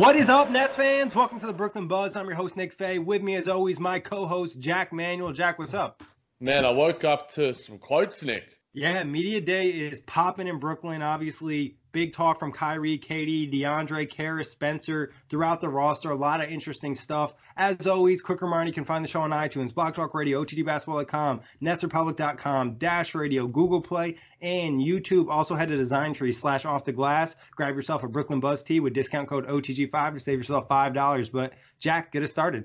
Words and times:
What 0.00 0.16
is 0.16 0.30
up, 0.30 0.50
Nets 0.50 0.76
fans? 0.76 1.14
Welcome 1.14 1.40
to 1.40 1.46
the 1.46 1.52
Brooklyn 1.52 1.86
Buzz. 1.86 2.16
I'm 2.16 2.24
your 2.24 2.34
host, 2.34 2.56
Nick 2.56 2.72
Fay. 2.72 2.98
With 2.98 3.20
me, 3.20 3.34
as 3.34 3.48
always, 3.48 3.78
my 3.78 3.98
co 3.98 4.24
host, 4.24 4.58
Jack 4.58 4.94
Manuel. 4.94 5.34
Jack, 5.34 5.58
what's 5.58 5.74
up? 5.74 6.02
Man, 6.40 6.64
I 6.64 6.70
woke 6.70 7.04
up 7.04 7.32
to 7.32 7.52
some 7.52 7.76
quotes, 7.76 8.22
Nick. 8.24 8.44
Yeah, 8.72 9.04
Media 9.04 9.42
Day 9.42 9.68
is 9.68 10.00
popping 10.00 10.48
in 10.48 10.58
Brooklyn. 10.58 11.02
Obviously, 11.02 11.76
big 11.92 12.12
talk 12.12 12.38
from 12.38 12.52
Kyrie, 12.52 12.98
KD, 12.98 13.52
DeAndre, 13.52 14.10
Caris, 14.10 14.50
Spencer 14.50 15.12
throughout 15.28 15.60
the 15.60 15.68
roster. 15.68 16.10
A 16.10 16.16
lot 16.16 16.40
of 16.40 16.50
interesting 16.50 16.94
stuff. 16.94 17.34
As 17.56 17.86
always, 17.86 18.22
quick 18.22 18.42
reminder 18.42 18.68
you 18.68 18.72
can 18.72 18.84
find 18.84 19.04
the 19.04 19.08
show 19.08 19.20
on 19.20 19.30
iTunes, 19.30 19.74
Blog 19.74 19.94
Talk 19.94 20.14
Radio, 20.14 20.44
OTGBasketball.com, 20.44 21.40
NetsRepublic.com, 21.62 22.74
Dash 22.74 23.14
Radio, 23.14 23.46
Google 23.46 23.80
Play, 23.80 24.16
and 24.40 24.80
YouTube. 24.80 25.28
Also 25.28 25.54
head 25.54 25.68
to 25.68 25.76
Design 25.76 26.14
Tree 26.14 26.32
slash 26.32 26.64
Off 26.64 26.84
the 26.84 26.92
Glass. 26.92 27.36
Grab 27.56 27.74
yourself 27.76 28.04
a 28.04 28.08
Brooklyn 28.08 28.40
Buzz 28.40 28.62
tee 28.62 28.80
with 28.80 28.94
discount 28.94 29.28
code 29.28 29.46
OTG5 29.46 30.14
to 30.14 30.20
save 30.20 30.38
yourself 30.38 30.68
$5. 30.68 31.32
But, 31.32 31.52
Jack, 31.78 32.12
get 32.12 32.22
us 32.22 32.30
started. 32.30 32.64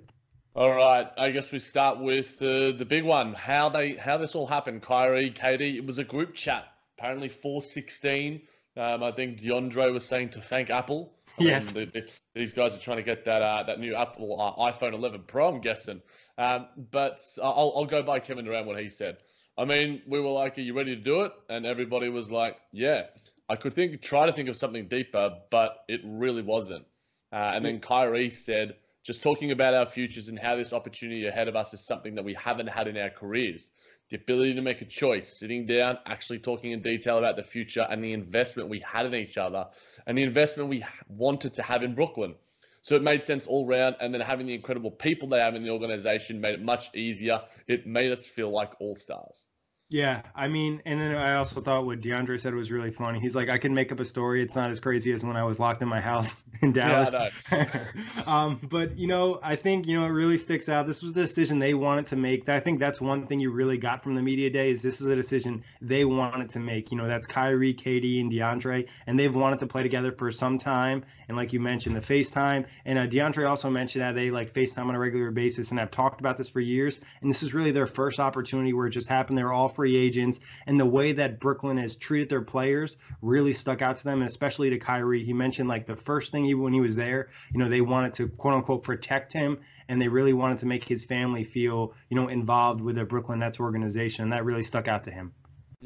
All 0.56 0.70
right, 0.70 1.12
I 1.18 1.32
guess 1.32 1.52
we 1.52 1.60
start 1.60 2.00
with 2.00 2.42
uh, 2.42 2.72
the 2.72 2.86
big 2.88 3.04
one. 3.04 3.34
How 3.34 3.68
they 3.68 3.96
how 3.96 4.16
this 4.16 4.36
all 4.36 4.48
happened. 4.48 4.84
Kyrie, 4.84 5.32
KD. 5.32 5.76
It 5.76 5.86
was 5.86 5.98
a 5.98 6.06
group 6.06 6.34
chat. 6.34 6.64
Apparently, 6.98 7.28
four 7.28 7.62
sixteen. 7.62 8.44
Um, 8.78 9.04
I 9.04 9.12
think 9.12 9.40
DeAndre 9.40 9.94
was 9.94 10.06
saying 10.06 10.30
to 10.32 10.42
thank 10.42 10.70
Apple. 10.70 11.14
Yes. 11.38 11.70
Um, 11.70 11.74
the, 11.76 11.86
the, 11.86 12.10
these 12.34 12.54
guys 12.54 12.76
are 12.76 12.80
trying 12.80 12.98
to 12.98 13.04
get 13.04 13.26
that 13.26 13.42
uh, 13.42 13.64
that 13.64 13.80
new 13.80 13.96
Apple 13.96 14.40
uh, 14.40 14.72
iPhone 14.72 14.94
11 14.94 15.24
Pro. 15.28 15.50
I'm 15.50 15.62
guessing. 15.62 16.02
Um, 16.38 16.68
but 16.92 17.22
I'll 17.42 17.74
I'll 17.76 17.86
go 17.86 18.04
by 18.04 18.20
Kevin 18.20 18.46
Durant 18.46 18.68
what 18.68 18.80
he 18.80 18.90
said. 18.90 19.18
I 19.58 19.66
mean, 19.66 20.02
we 20.08 20.20
were 20.20 20.30
like, 20.30 20.58
"Are 20.58 20.62
you 20.62 20.76
ready 20.76 20.96
to 20.96 21.02
do 21.02 21.22
it?" 21.22 21.32
And 21.50 21.66
everybody 21.66 22.10
was 22.10 22.30
like, 22.30 22.58
"Yeah." 22.72 23.04
I 23.48 23.58
could 23.58 23.74
think 23.74 24.02
try 24.02 24.26
to 24.26 24.34
think 24.34 24.50
of 24.50 24.56
something 24.56 24.88
deeper, 24.88 25.38
but 25.52 25.78
it 25.88 26.02
really 26.04 26.42
wasn't. 26.42 26.86
Uh, 27.32 27.52
and 27.54 27.64
then 27.64 27.80
Kyrie 27.80 28.32
said 28.32 28.76
just 29.06 29.22
talking 29.22 29.52
about 29.52 29.76
our 29.76 29.86
futures 29.86 30.30
and 30.30 30.40
how 30.40 30.56
this 30.56 30.74
opportunity 30.74 31.28
ahead 31.28 31.48
of 31.48 31.56
us 31.56 31.74
is 31.74 31.86
something 31.86 32.16
that 32.16 32.26
we 32.26 32.34
haven't 32.34 32.68
had 32.68 32.88
in 32.88 32.98
our 32.98 33.12
careers. 33.12 33.70
The 34.10 34.18
ability 34.18 34.54
to 34.54 34.62
make 34.62 34.82
a 34.82 34.86
choice, 34.86 35.28
sitting 35.40 35.66
down, 35.66 35.98
actually 36.06 36.40
talking 36.40 36.72
in 36.72 36.82
detail 36.82 37.18
about 37.18 37.38
the 37.38 37.44
future 37.44 37.88
and 37.90 38.04
the 38.04 38.14
investment 38.14 38.70
we 38.70 38.80
had 38.80 39.08
in 39.08 39.16
each 39.16 39.38
other 39.38 39.66
and 40.06 40.18
the 40.18 40.24
investment 40.24 40.70
we 40.70 40.86
wanted 41.08 41.56
to 41.56 41.64
have 41.64 41.82
in 41.82 41.96
Brooklyn. 41.96 42.36
So 42.82 42.96
it 42.96 43.02
made 43.02 43.24
sense 43.24 43.48
all 43.48 43.66
round. 43.66 43.96
And 44.00 44.14
then 44.14 44.22
having 44.22 44.46
the 44.46 44.54
incredible 44.54 44.92
people 44.92 45.28
they 45.28 45.40
have 45.40 45.56
in 45.56 45.64
the 45.64 45.72
organization 45.72 46.40
made 46.40 46.54
it 46.54 46.62
much 46.62 46.94
easier. 46.94 47.42
It 47.68 47.88
made 47.88 48.12
us 48.12 48.28
feel 48.28 48.52
like 48.52 48.74
all 48.80 48.96
stars. 48.96 49.48
Yeah, 49.90 50.24
I 50.34 50.48
mean, 50.48 50.82
and 50.88 51.00
then 51.00 51.16
I 51.16 51.36
also 51.36 51.62
thought 51.62 51.86
what 51.86 52.02
DeAndre 52.02 52.42
said 52.42 52.56
was 52.56 52.72
really 52.72 52.90
funny. 52.90 53.20
He's 53.20 53.36
like, 53.36 53.50
I 53.50 53.60
can 53.60 53.76
make 53.76 53.92
up 53.92 54.00
a 54.00 54.06
story. 54.06 54.42
It's 54.42 54.56
not 54.56 54.72
as 54.72 54.80
crazy 54.80 55.12
as 55.12 55.24
when 55.24 55.38
I 55.38 55.44
was 55.44 55.60
locked 55.60 55.84
in 55.84 55.88
my 55.88 56.02
house 56.02 56.36
in 56.64 56.72
Dallas. 56.72 57.14
Yeah, 57.52 57.86
um, 58.26 58.60
but 58.68 58.98
you 58.98 59.06
know, 59.06 59.40
I 59.44 59.56
think 59.56 59.86
you 59.86 59.96
know 59.96 60.04
it 60.06 60.10
really 60.10 60.40
sticks 60.40 60.70
out. 60.70 60.88
This 60.88 61.04
was 61.04 61.14
the 61.14 61.22
decision 61.22 61.60
they 61.60 61.76
wanted 61.76 62.08
to 62.08 62.16
make. 62.16 62.50
I 62.50 62.62
think 62.62 62.80
that's 62.80 63.00
one 63.00 63.28
thing 63.28 63.40
you 63.40 63.52
really 63.52 63.78
got 63.78 64.04
from 64.04 64.16
the 64.16 64.24
media 64.24 64.50
day 64.50 64.72
is 64.72 64.82
this 64.82 65.02
is 65.02 65.08
a 65.08 65.16
decision 65.16 65.64
they 65.82 66.04
wanted 66.04 66.50
to 66.50 66.60
make. 66.60 66.90
You 66.90 66.98
know, 66.98 67.08
that's 67.08 67.28
Kyrie, 67.28 67.76
KD, 67.76 68.22
and 68.22 68.32
DeAndre, 68.32 68.88
and 69.06 69.20
they've 69.20 69.34
wanted 69.34 69.60
to 69.60 69.68
play 69.68 69.84
together 69.84 70.12
for 70.12 70.32
some 70.32 70.58
time. 70.58 71.06
And 71.28 71.38
like 71.38 71.54
you 71.54 71.60
mentioned, 71.60 71.96
the 71.96 72.02
FaceTime, 72.02 72.66
and 72.86 72.98
uh, 72.98 73.06
DeAndre 73.06 73.48
also 73.48 73.70
mentioned 73.70 74.04
that 74.04 74.16
they 74.16 74.32
like 74.32 74.52
FaceTime 74.52 74.88
on 74.88 74.96
a 74.96 75.00
regular 75.00 75.30
basis, 75.30 75.70
and 75.70 75.80
I've 75.80 75.92
talked 75.92 76.22
about 76.22 76.38
this 76.38 76.50
for 76.50 76.60
years. 76.60 77.00
And 77.22 77.30
this 77.30 77.44
is 77.44 77.54
really 77.54 77.72
their 77.72 77.88
first 77.88 78.20
opportunity 78.20 78.74
where 78.74 78.88
it 78.88 78.92
just 78.92 79.08
happened. 79.08 79.38
They 79.38 79.44
were 79.44 79.54
all 79.54 79.75
free 79.76 79.96
agents, 79.96 80.40
and 80.66 80.80
the 80.80 80.86
way 80.86 81.12
that 81.12 81.40
Brooklyn 81.40 81.78
has 81.78 81.96
treated 81.96 82.30
their 82.30 82.42
players 82.42 82.98
really 83.22 83.54
stuck 83.54 83.82
out 83.82 83.98
to 83.98 84.04
them, 84.04 84.22
and 84.22 84.30
especially 84.30 84.70
to 84.70 84.80
Kyrie. 84.80 85.24
He 85.24 85.34
mentioned 85.34 85.70
like 85.70 85.86
the 85.86 85.96
first 85.96 86.32
thing 86.32 86.46
he 86.46 86.54
when 86.54 86.74
he 86.74 86.82
was 86.82 86.96
there, 86.96 87.30
you 87.52 87.60
know, 87.60 87.70
they 87.70 87.82
wanted 87.82 88.14
to 88.16 88.28
quote 88.30 88.54
unquote 88.54 88.84
protect 88.84 89.34
him, 89.34 89.60
and 89.90 90.02
they 90.02 90.08
really 90.08 90.34
wanted 90.34 90.60
to 90.60 90.66
make 90.66 90.84
his 90.84 91.06
family 91.06 91.44
feel, 91.44 91.94
you 92.10 92.16
know, 92.16 92.28
involved 92.30 92.82
with 92.82 92.96
the 92.96 93.06
Brooklyn 93.06 93.40
Nets 93.40 93.60
organization, 93.60 94.24
and 94.24 94.34
that 94.34 94.46
really 94.46 94.64
stuck 94.64 94.88
out 94.88 95.04
to 95.04 95.12
him. 95.12 95.34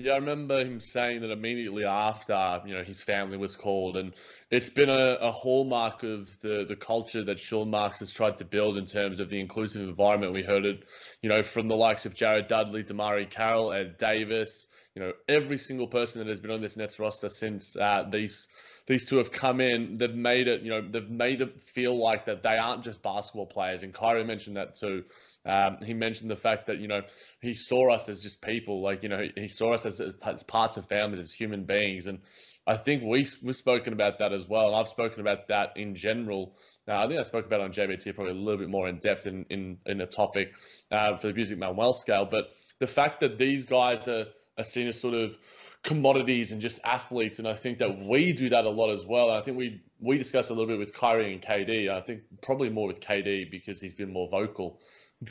Yeah, 0.02 0.14
I 0.14 0.16
remember 0.16 0.60
him 0.60 0.80
saying 0.80 1.20
that 1.22 1.30
immediately 1.32 1.84
after, 1.84 2.62
you 2.66 2.74
know, 2.74 2.84
his 2.86 3.04
family 3.04 3.36
was 3.36 3.58
called, 3.58 3.98
and 3.98 4.14
it's 4.50 4.70
been 4.70 4.90
a, 4.90 5.18
a 5.20 5.30
hallmark 5.30 6.04
of 6.04 6.40
the 6.40 6.64
the 6.66 6.78
culture 6.78 7.22
that 7.26 7.38
Sean 7.38 7.70
Marks 7.70 8.00
has 8.00 8.10
tried 8.10 8.38
to 8.38 8.46
build 8.46 8.78
in 8.78 8.86
terms 8.86 9.20
of 9.20 9.28
the 9.30 9.42
inclusive 9.42 9.82
environment. 9.82 10.32
We 10.32 10.42
heard 10.42 10.66
it, 10.66 10.86
you 11.22 11.28
know, 11.28 11.44
from 11.44 11.68
the 11.68 11.76
likes 11.76 12.06
of 12.06 12.14
Jared 12.14 12.48
Dudley, 12.48 12.86
DeMarre 12.86 13.30
Carroll, 13.30 13.74
Ed 13.74 13.98
Davis, 13.98 14.68
you 14.96 15.02
know, 15.02 15.12
every 15.28 15.58
single 15.58 15.88
person 15.88 16.20
that 16.20 16.30
has 16.30 16.40
been 16.40 16.52
on 16.52 16.62
this 16.62 16.78
Nets 16.78 16.98
roster 16.98 17.28
since 17.28 17.76
uh, 17.76 18.06
these 18.10 18.48
these 18.90 19.06
two 19.06 19.18
have 19.18 19.32
come 19.32 19.62
in, 19.62 20.00
they've 20.00 20.16
made 20.16 20.48
it, 20.48 20.64
you 20.64 20.72
know, 20.72 20.82
they've 20.82 21.12
made 21.12 21.42
it 21.42 21.62
feel 21.62 21.96
like 21.96 22.26
that 22.26 22.42
they 22.42 22.58
aren't 22.58 22.84
just 22.84 23.04
basketball 23.04 23.46
players. 23.46 23.84
And 23.84 23.94
Kyrie 23.94 24.24
mentioned 24.24 24.58
that 24.58 24.74
too. 24.74 25.04
Um, 25.46 25.78
he 25.86 25.94
mentioned 25.94 26.32
the 26.32 26.36
fact 26.36 26.66
that, 26.68 26.80
you 26.80 26.88
know, 26.88 27.04
he 27.40 27.54
saw 27.54 27.94
us 27.94 28.10
as 28.10 28.20
just 28.20 28.42
people, 28.42 28.82
like, 28.82 29.04
you 29.04 29.10
know, 29.10 29.22
he, 29.36 29.48
saw 29.48 29.76
us 29.76 29.86
as, 29.86 30.02
as 30.24 30.42
parts 30.42 30.78
of 30.78 30.88
families, 30.88 31.20
as 31.20 31.32
human 31.32 31.66
beings. 31.66 32.08
And 32.08 32.22
I 32.66 32.78
think 32.78 33.04
we, 33.04 33.28
we've 33.44 33.56
spoken 33.56 33.94
about 33.94 34.18
that 34.20 34.34
as 34.34 34.48
well. 34.48 34.70
And 34.70 34.76
I've 34.76 34.88
spoken 34.88 35.22
about 35.22 35.50
that 35.50 35.74
in 35.76 35.94
general. 35.94 36.56
Now, 36.88 37.04
I 37.04 37.08
think 37.08 37.20
I 37.20 37.24
spoke 37.24 37.46
about 37.46 37.62
on 37.62 37.72
JBT 37.72 38.16
probably 38.16 38.34
a 38.34 38.38
little 38.38 38.58
bit 38.58 38.70
more 38.70 38.90
in 38.90 38.98
depth 38.98 39.28
in, 39.28 39.46
in, 39.52 39.78
in 39.86 40.02
a 40.02 40.08
topic 40.08 40.52
uh, 40.90 41.16
for 41.18 41.28
the 41.28 41.34
Music 41.36 41.60
Manuel 41.60 41.94
scale. 41.94 42.28
But 42.30 42.46
the 42.80 42.88
fact 42.88 43.20
that 43.20 43.38
these 43.38 43.66
guys 43.66 44.08
are, 44.08 44.26
are 44.58 44.64
seen 44.64 44.88
as 44.88 45.00
sort 45.00 45.14
of 45.14 45.38
commodities 45.84 46.52
and 46.52 46.62
just 46.62 46.80
athletes. 46.84 47.40
And 47.40 47.48
I 47.48 47.54
think 47.54 47.80
that 47.80 48.00
we 48.00 48.34
do 48.34 48.50
that 48.50 48.66
a 48.66 48.70
lot 48.70 48.92
as 48.92 49.06
well. 49.06 49.30
And 49.30 49.38
I 49.38 49.42
think 49.42 49.58
we 49.58 49.82
we 50.00 50.18
discussed 50.18 50.50
a 50.50 50.54
little 50.54 50.68
bit 50.68 50.80
with 50.80 50.94
Kyrie 50.94 51.34
and 51.34 51.42
KD. 51.42 51.90
I 51.90 52.02
think 52.02 52.22
probably 52.42 52.70
more 52.70 52.88
with 52.88 53.00
KD 53.00 53.50
because 53.52 53.82
he's 53.82 53.96
been 53.96 54.12
more 54.12 54.30
vocal. 54.30 54.80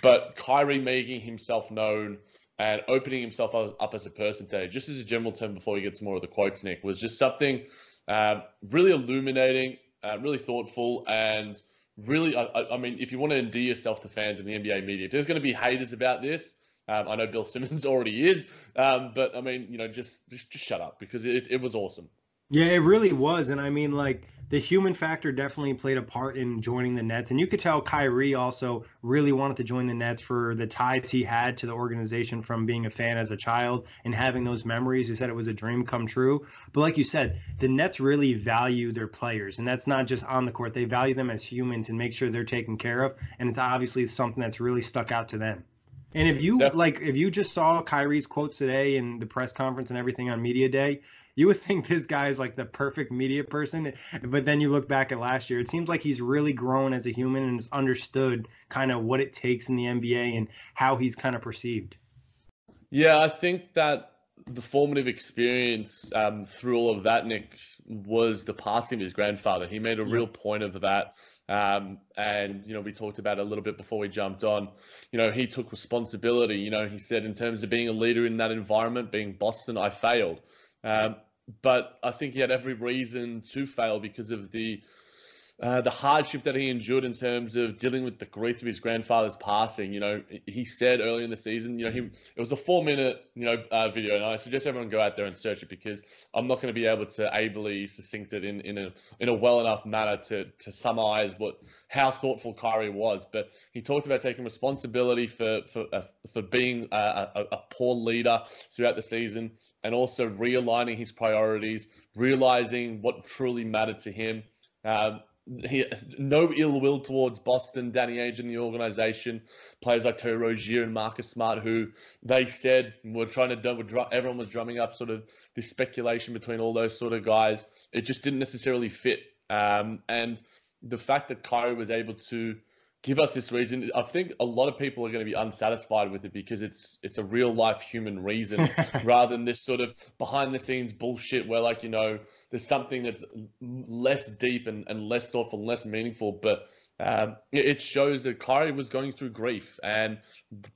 But 0.02 0.36
Kyrie 0.36 0.78
making 0.78 1.22
himself 1.22 1.70
known 1.70 2.18
and 2.58 2.82
opening 2.88 3.22
himself 3.22 3.54
up 3.54 3.94
as 3.94 4.04
a 4.06 4.10
person 4.10 4.46
today, 4.48 4.66
just 4.66 4.88
as 4.88 5.00
a 5.00 5.04
general 5.04 5.32
term 5.32 5.54
before 5.54 5.76
he 5.76 5.82
gets 5.82 6.02
more 6.02 6.16
of 6.16 6.22
the 6.22 6.28
quotes, 6.28 6.64
Nick, 6.64 6.82
was 6.82 7.00
just 7.00 7.18
something 7.18 7.64
Um, 8.08 8.42
really 8.70 8.90
illuminating, 8.90 9.76
uh, 10.02 10.18
really 10.22 10.38
thoughtful, 10.38 11.04
and 11.06 11.60
really, 12.06 12.34
I, 12.34 12.64
I, 12.72 12.76
mean, 12.78 12.96
if 12.98 13.12
you 13.12 13.18
want 13.18 13.32
to 13.32 13.38
endear 13.38 13.62
yourself 13.62 14.00
to 14.00 14.08
fans 14.08 14.40
in 14.40 14.46
the 14.46 14.52
NBA 14.52 14.86
media, 14.86 15.04
if 15.04 15.10
there's 15.10 15.26
going 15.26 15.36
to 15.36 15.42
be 15.42 15.52
haters 15.52 15.92
about 15.92 16.22
this, 16.22 16.54
um, 16.88 17.08
I 17.08 17.16
know 17.16 17.26
Bill 17.26 17.44
Simmons 17.44 17.84
already 17.86 18.28
is, 18.28 18.48
um, 18.76 19.12
but 19.14 19.36
I 19.36 19.40
mean, 19.40 19.68
you 19.70 19.78
know, 19.78 19.88
just 19.88 20.28
just, 20.30 20.50
just 20.50 20.64
shut 20.64 20.80
up 20.80 20.98
because 20.98 21.24
it, 21.24 21.48
it 21.50 21.60
was 21.60 21.74
awesome. 21.74 22.08
Yeah, 22.50 22.64
it 22.64 22.78
really 22.78 23.12
was. 23.12 23.50
And 23.50 23.60
I 23.60 23.68
mean, 23.68 23.92
like, 23.92 24.22
the 24.48 24.58
human 24.58 24.94
factor 24.94 25.30
definitely 25.30 25.74
played 25.74 25.98
a 25.98 26.02
part 26.02 26.38
in 26.38 26.62
joining 26.62 26.94
the 26.94 27.02
Nets. 27.02 27.30
And 27.30 27.38
you 27.38 27.46
could 27.46 27.60
tell 27.60 27.82
Kyrie 27.82 28.34
also 28.34 28.86
really 29.02 29.32
wanted 29.32 29.58
to 29.58 29.64
join 29.64 29.86
the 29.86 29.92
Nets 29.92 30.22
for 30.22 30.54
the 30.54 30.66
ties 30.66 31.10
he 31.10 31.22
had 31.22 31.58
to 31.58 31.66
the 31.66 31.72
organization 31.72 32.40
from 32.40 32.64
being 32.64 32.86
a 32.86 32.90
fan 32.90 33.18
as 33.18 33.30
a 33.30 33.36
child 33.36 33.86
and 34.04 34.14
having 34.14 34.44
those 34.44 34.64
memories. 34.64 35.08
He 35.08 35.16
said 35.16 35.28
it 35.28 35.36
was 35.36 35.48
a 35.48 35.52
dream 35.52 35.84
come 35.84 36.06
true. 36.06 36.46
But 36.72 36.80
like 36.80 36.96
you 36.96 37.04
said, 37.04 37.42
the 37.58 37.68
Nets 37.68 38.00
really 38.00 38.32
value 38.32 38.92
their 38.92 39.08
players. 39.08 39.58
And 39.58 39.68
that's 39.68 39.86
not 39.86 40.06
just 40.06 40.24
on 40.24 40.46
the 40.46 40.52
court, 40.52 40.72
they 40.72 40.86
value 40.86 41.14
them 41.14 41.28
as 41.28 41.42
humans 41.42 41.90
and 41.90 41.98
make 41.98 42.14
sure 42.14 42.30
they're 42.30 42.44
taken 42.44 42.78
care 42.78 43.02
of. 43.02 43.16
And 43.38 43.50
it's 43.50 43.58
obviously 43.58 44.06
something 44.06 44.42
that's 44.42 44.60
really 44.60 44.82
stuck 44.82 45.12
out 45.12 45.28
to 45.30 45.38
them. 45.38 45.64
And 46.14 46.28
if 46.28 46.42
you 46.42 46.58
Definitely. 46.58 46.78
like, 46.78 47.00
if 47.00 47.16
you 47.16 47.30
just 47.30 47.52
saw 47.52 47.82
Kyrie's 47.82 48.26
quotes 48.26 48.58
today 48.58 48.96
in 48.96 49.18
the 49.18 49.26
press 49.26 49.52
conference 49.52 49.90
and 49.90 49.98
everything 49.98 50.30
on 50.30 50.40
media 50.40 50.68
day, 50.68 51.02
you 51.34 51.46
would 51.46 51.60
think 51.60 51.86
this 51.86 52.06
guy 52.06 52.28
is 52.28 52.38
like 52.38 52.56
the 52.56 52.64
perfect 52.64 53.12
media 53.12 53.44
person, 53.44 53.92
but 54.22 54.44
then 54.44 54.60
you 54.60 54.70
look 54.70 54.88
back 54.88 55.12
at 55.12 55.18
last 55.18 55.50
year, 55.50 55.60
it 55.60 55.68
seems 55.68 55.88
like 55.88 56.00
he's 56.00 56.20
really 56.20 56.52
grown 56.52 56.92
as 56.92 57.06
a 57.06 57.10
human 57.10 57.44
and 57.44 57.60
has 57.60 57.68
understood 57.70 58.48
kind 58.68 58.90
of 58.90 59.02
what 59.02 59.20
it 59.20 59.32
takes 59.32 59.68
in 59.68 59.76
the 59.76 59.84
NBA 59.84 60.36
and 60.36 60.48
how 60.74 60.96
he's 60.96 61.14
kind 61.14 61.36
of 61.36 61.42
perceived. 61.42 61.96
Yeah, 62.90 63.18
I 63.18 63.28
think 63.28 63.74
that 63.74 64.12
the 64.46 64.62
formative 64.62 65.08
experience 65.08 66.10
um, 66.14 66.46
through 66.46 66.78
all 66.78 66.96
of 66.96 67.04
that, 67.04 67.26
Nick, 67.26 67.58
was 67.86 68.44
the 68.44 68.54
passing 68.54 68.98
of 68.98 69.04
his 69.04 69.12
grandfather. 69.12 69.66
He 69.66 69.78
made 69.78 69.98
a 69.98 70.04
real 70.04 70.26
point 70.26 70.62
of 70.62 70.80
that. 70.80 71.14
Um, 71.48 71.98
and, 72.16 72.66
you 72.66 72.74
know, 72.74 72.80
we 72.80 72.92
talked 72.92 73.18
about 73.18 73.38
a 73.38 73.42
little 73.42 73.64
bit 73.64 73.76
before 73.76 73.98
we 73.98 74.08
jumped 74.08 74.44
on. 74.44 74.68
You 75.12 75.18
know, 75.18 75.30
he 75.30 75.46
took 75.46 75.72
responsibility. 75.72 76.58
You 76.58 76.70
know, 76.70 76.86
he 76.86 76.98
said, 76.98 77.24
in 77.24 77.34
terms 77.34 77.62
of 77.62 77.70
being 77.70 77.88
a 77.88 77.92
leader 77.92 78.26
in 78.26 78.36
that 78.36 78.50
environment, 78.50 79.10
being 79.10 79.32
Boston, 79.32 79.78
I 79.78 79.90
failed. 79.90 80.40
Um, 80.84 81.16
but 81.62 81.98
I 82.02 82.10
think 82.10 82.34
he 82.34 82.40
had 82.40 82.50
every 82.50 82.74
reason 82.74 83.40
to 83.52 83.66
fail 83.66 84.00
because 84.00 84.30
of 84.30 84.50
the 84.50 84.82
uh, 85.60 85.80
the 85.80 85.90
hardship 85.90 86.44
that 86.44 86.54
he 86.54 86.68
endured 86.68 87.04
in 87.04 87.12
terms 87.12 87.56
of 87.56 87.78
dealing 87.78 88.04
with 88.04 88.20
the 88.20 88.26
grief 88.26 88.60
of 88.62 88.66
his 88.66 88.78
grandfather's 88.78 89.34
passing. 89.34 89.92
You 89.92 89.98
know, 89.98 90.22
he 90.46 90.64
said 90.64 91.00
earlier 91.00 91.24
in 91.24 91.30
the 91.30 91.36
season, 91.36 91.80
you 91.80 91.86
know, 91.86 91.90
he 91.90 91.98
it 91.98 92.40
was 92.40 92.52
a 92.52 92.56
four 92.56 92.84
minute, 92.84 93.20
you 93.34 93.44
know, 93.44 93.56
uh, 93.72 93.88
video, 93.88 94.14
and 94.14 94.24
I 94.24 94.36
suggest 94.36 94.68
everyone 94.68 94.88
go 94.88 95.00
out 95.00 95.16
there 95.16 95.26
and 95.26 95.36
search 95.36 95.64
it 95.64 95.68
because 95.68 96.04
I'm 96.32 96.46
not 96.46 96.62
going 96.62 96.72
to 96.72 96.80
be 96.80 96.86
able 96.86 97.06
to 97.06 97.34
ably 97.34 97.88
succinct 97.88 98.34
it 98.34 98.44
in, 98.44 98.60
in 98.60 98.78
a 98.78 98.92
in 99.18 99.28
a 99.28 99.34
well 99.34 99.60
enough 99.60 99.84
manner 99.84 100.18
to 100.28 100.44
to 100.44 100.70
summarize 100.70 101.34
what 101.36 101.56
how 101.88 102.12
thoughtful 102.12 102.54
Kyrie 102.54 102.90
was. 102.90 103.26
But 103.30 103.48
he 103.72 103.82
talked 103.82 104.06
about 104.06 104.20
taking 104.20 104.44
responsibility 104.44 105.26
for 105.26 105.62
for 105.72 105.86
uh, 105.92 106.02
for 106.32 106.42
being 106.42 106.86
a, 106.92 106.96
a, 107.34 107.44
a 107.50 107.58
poor 107.70 107.96
leader 107.96 108.42
throughout 108.76 108.94
the 108.94 109.02
season, 109.02 109.50
and 109.82 109.92
also 109.92 110.28
realigning 110.28 110.96
his 110.96 111.10
priorities, 111.10 111.88
realizing 112.14 113.02
what 113.02 113.24
truly 113.24 113.64
mattered 113.64 113.98
to 114.00 114.12
him. 114.12 114.44
Um, 114.84 115.20
he 115.68 115.84
no 116.18 116.52
ill 116.54 116.80
will 116.80 117.00
towards 117.00 117.38
Boston, 117.38 117.90
Danny 117.90 118.16
Ainge 118.16 118.38
and 118.38 118.50
the 118.50 118.58
organization, 118.58 119.42
players 119.80 120.04
like 120.04 120.18
Terry 120.18 120.36
Rozier 120.36 120.82
and 120.82 120.92
Marcus 120.92 121.30
Smart, 121.30 121.60
who 121.60 121.88
they 122.22 122.46
said 122.46 122.94
were 123.04 123.26
trying 123.26 123.50
to 123.50 123.56
do, 123.56 124.04
everyone 124.12 124.38
was 124.38 124.50
drumming 124.50 124.78
up 124.78 124.94
sort 124.94 125.10
of 125.10 125.24
this 125.54 125.70
speculation 125.70 126.34
between 126.34 126.60
all 126.60 126.72
those 126.72 126.98
sort 126.98 127.12
of 127.12 127.24
guys. 127.24 127.66
It 127.92 128.02
just 128.02 128.22
didn't 128.22 128.40
necessarily 128.40 128.88
fit. 128.88 129.20
Um, 129.50 130.00
and 130.08 130.40
the 130.82 130.98
fact 130.98 131.28
that 131.28 131.42
Kyrie 131.42 131.74
was 131.74 131.90
able 131.90 132.14
to 132.14 132.56
give 133.02 133.18
us 133.18 133.34
this 133.34 133.52
reason. 133.52 133.90
I 133.94 134.02
think 134.02 134.32
a 134.40 134.44
lot 134.44 134.68
of 134.68 134.78
people 134.78 135.06
are 135.06 135.10
going 135.10 135.24
to 135.24 135.30
be 135.30 135.36
unsatisfied 135.36 136.10
with 136.10 136.24
it 136.24 136.32
because 136.32 136.62
it's 136.62 136.98
it's 137.02 137.18
a 137.18 137.24
real 137.24 137.52
life 137.54 137.80
human 137.82 138.22
reason 138.22 138.68
rather 139.04 139.36
than 139.36 139.44
this 139.44 139.62
sort 139.62 139.80
of 139.80 139.94
behind 140.18 140.54
the 140.54 140.58
scenes 140.58 140.92
bullshit 140.92 141.46
where 141.46 141.60
like 141.60 141.82
you 141.82 141.88
know 141.88 142.18
there's 142.50 142.66
something 142.66 143.02
that's 143.02 143.24
less 143.60 144.30
deep 144.36 144.66
and, 144.66 144.84
and 144.88 145.08
less 145.08 145.30
thoughtful 145.30 145.60
and 145.60 145.68
less 145.68 145.84
meaningful. 145.84 146.38
But 146.42 146.66
um, 147.00 147.36
it 147.52 147.80
shows 147.80 148.24
that 148.24 148.40
Kyrie 148.40 148.72
was 148.72 148.88
going 148.88 149.12
through 149.12 149.30
grief 149.30 149.78
and 149.82 150.18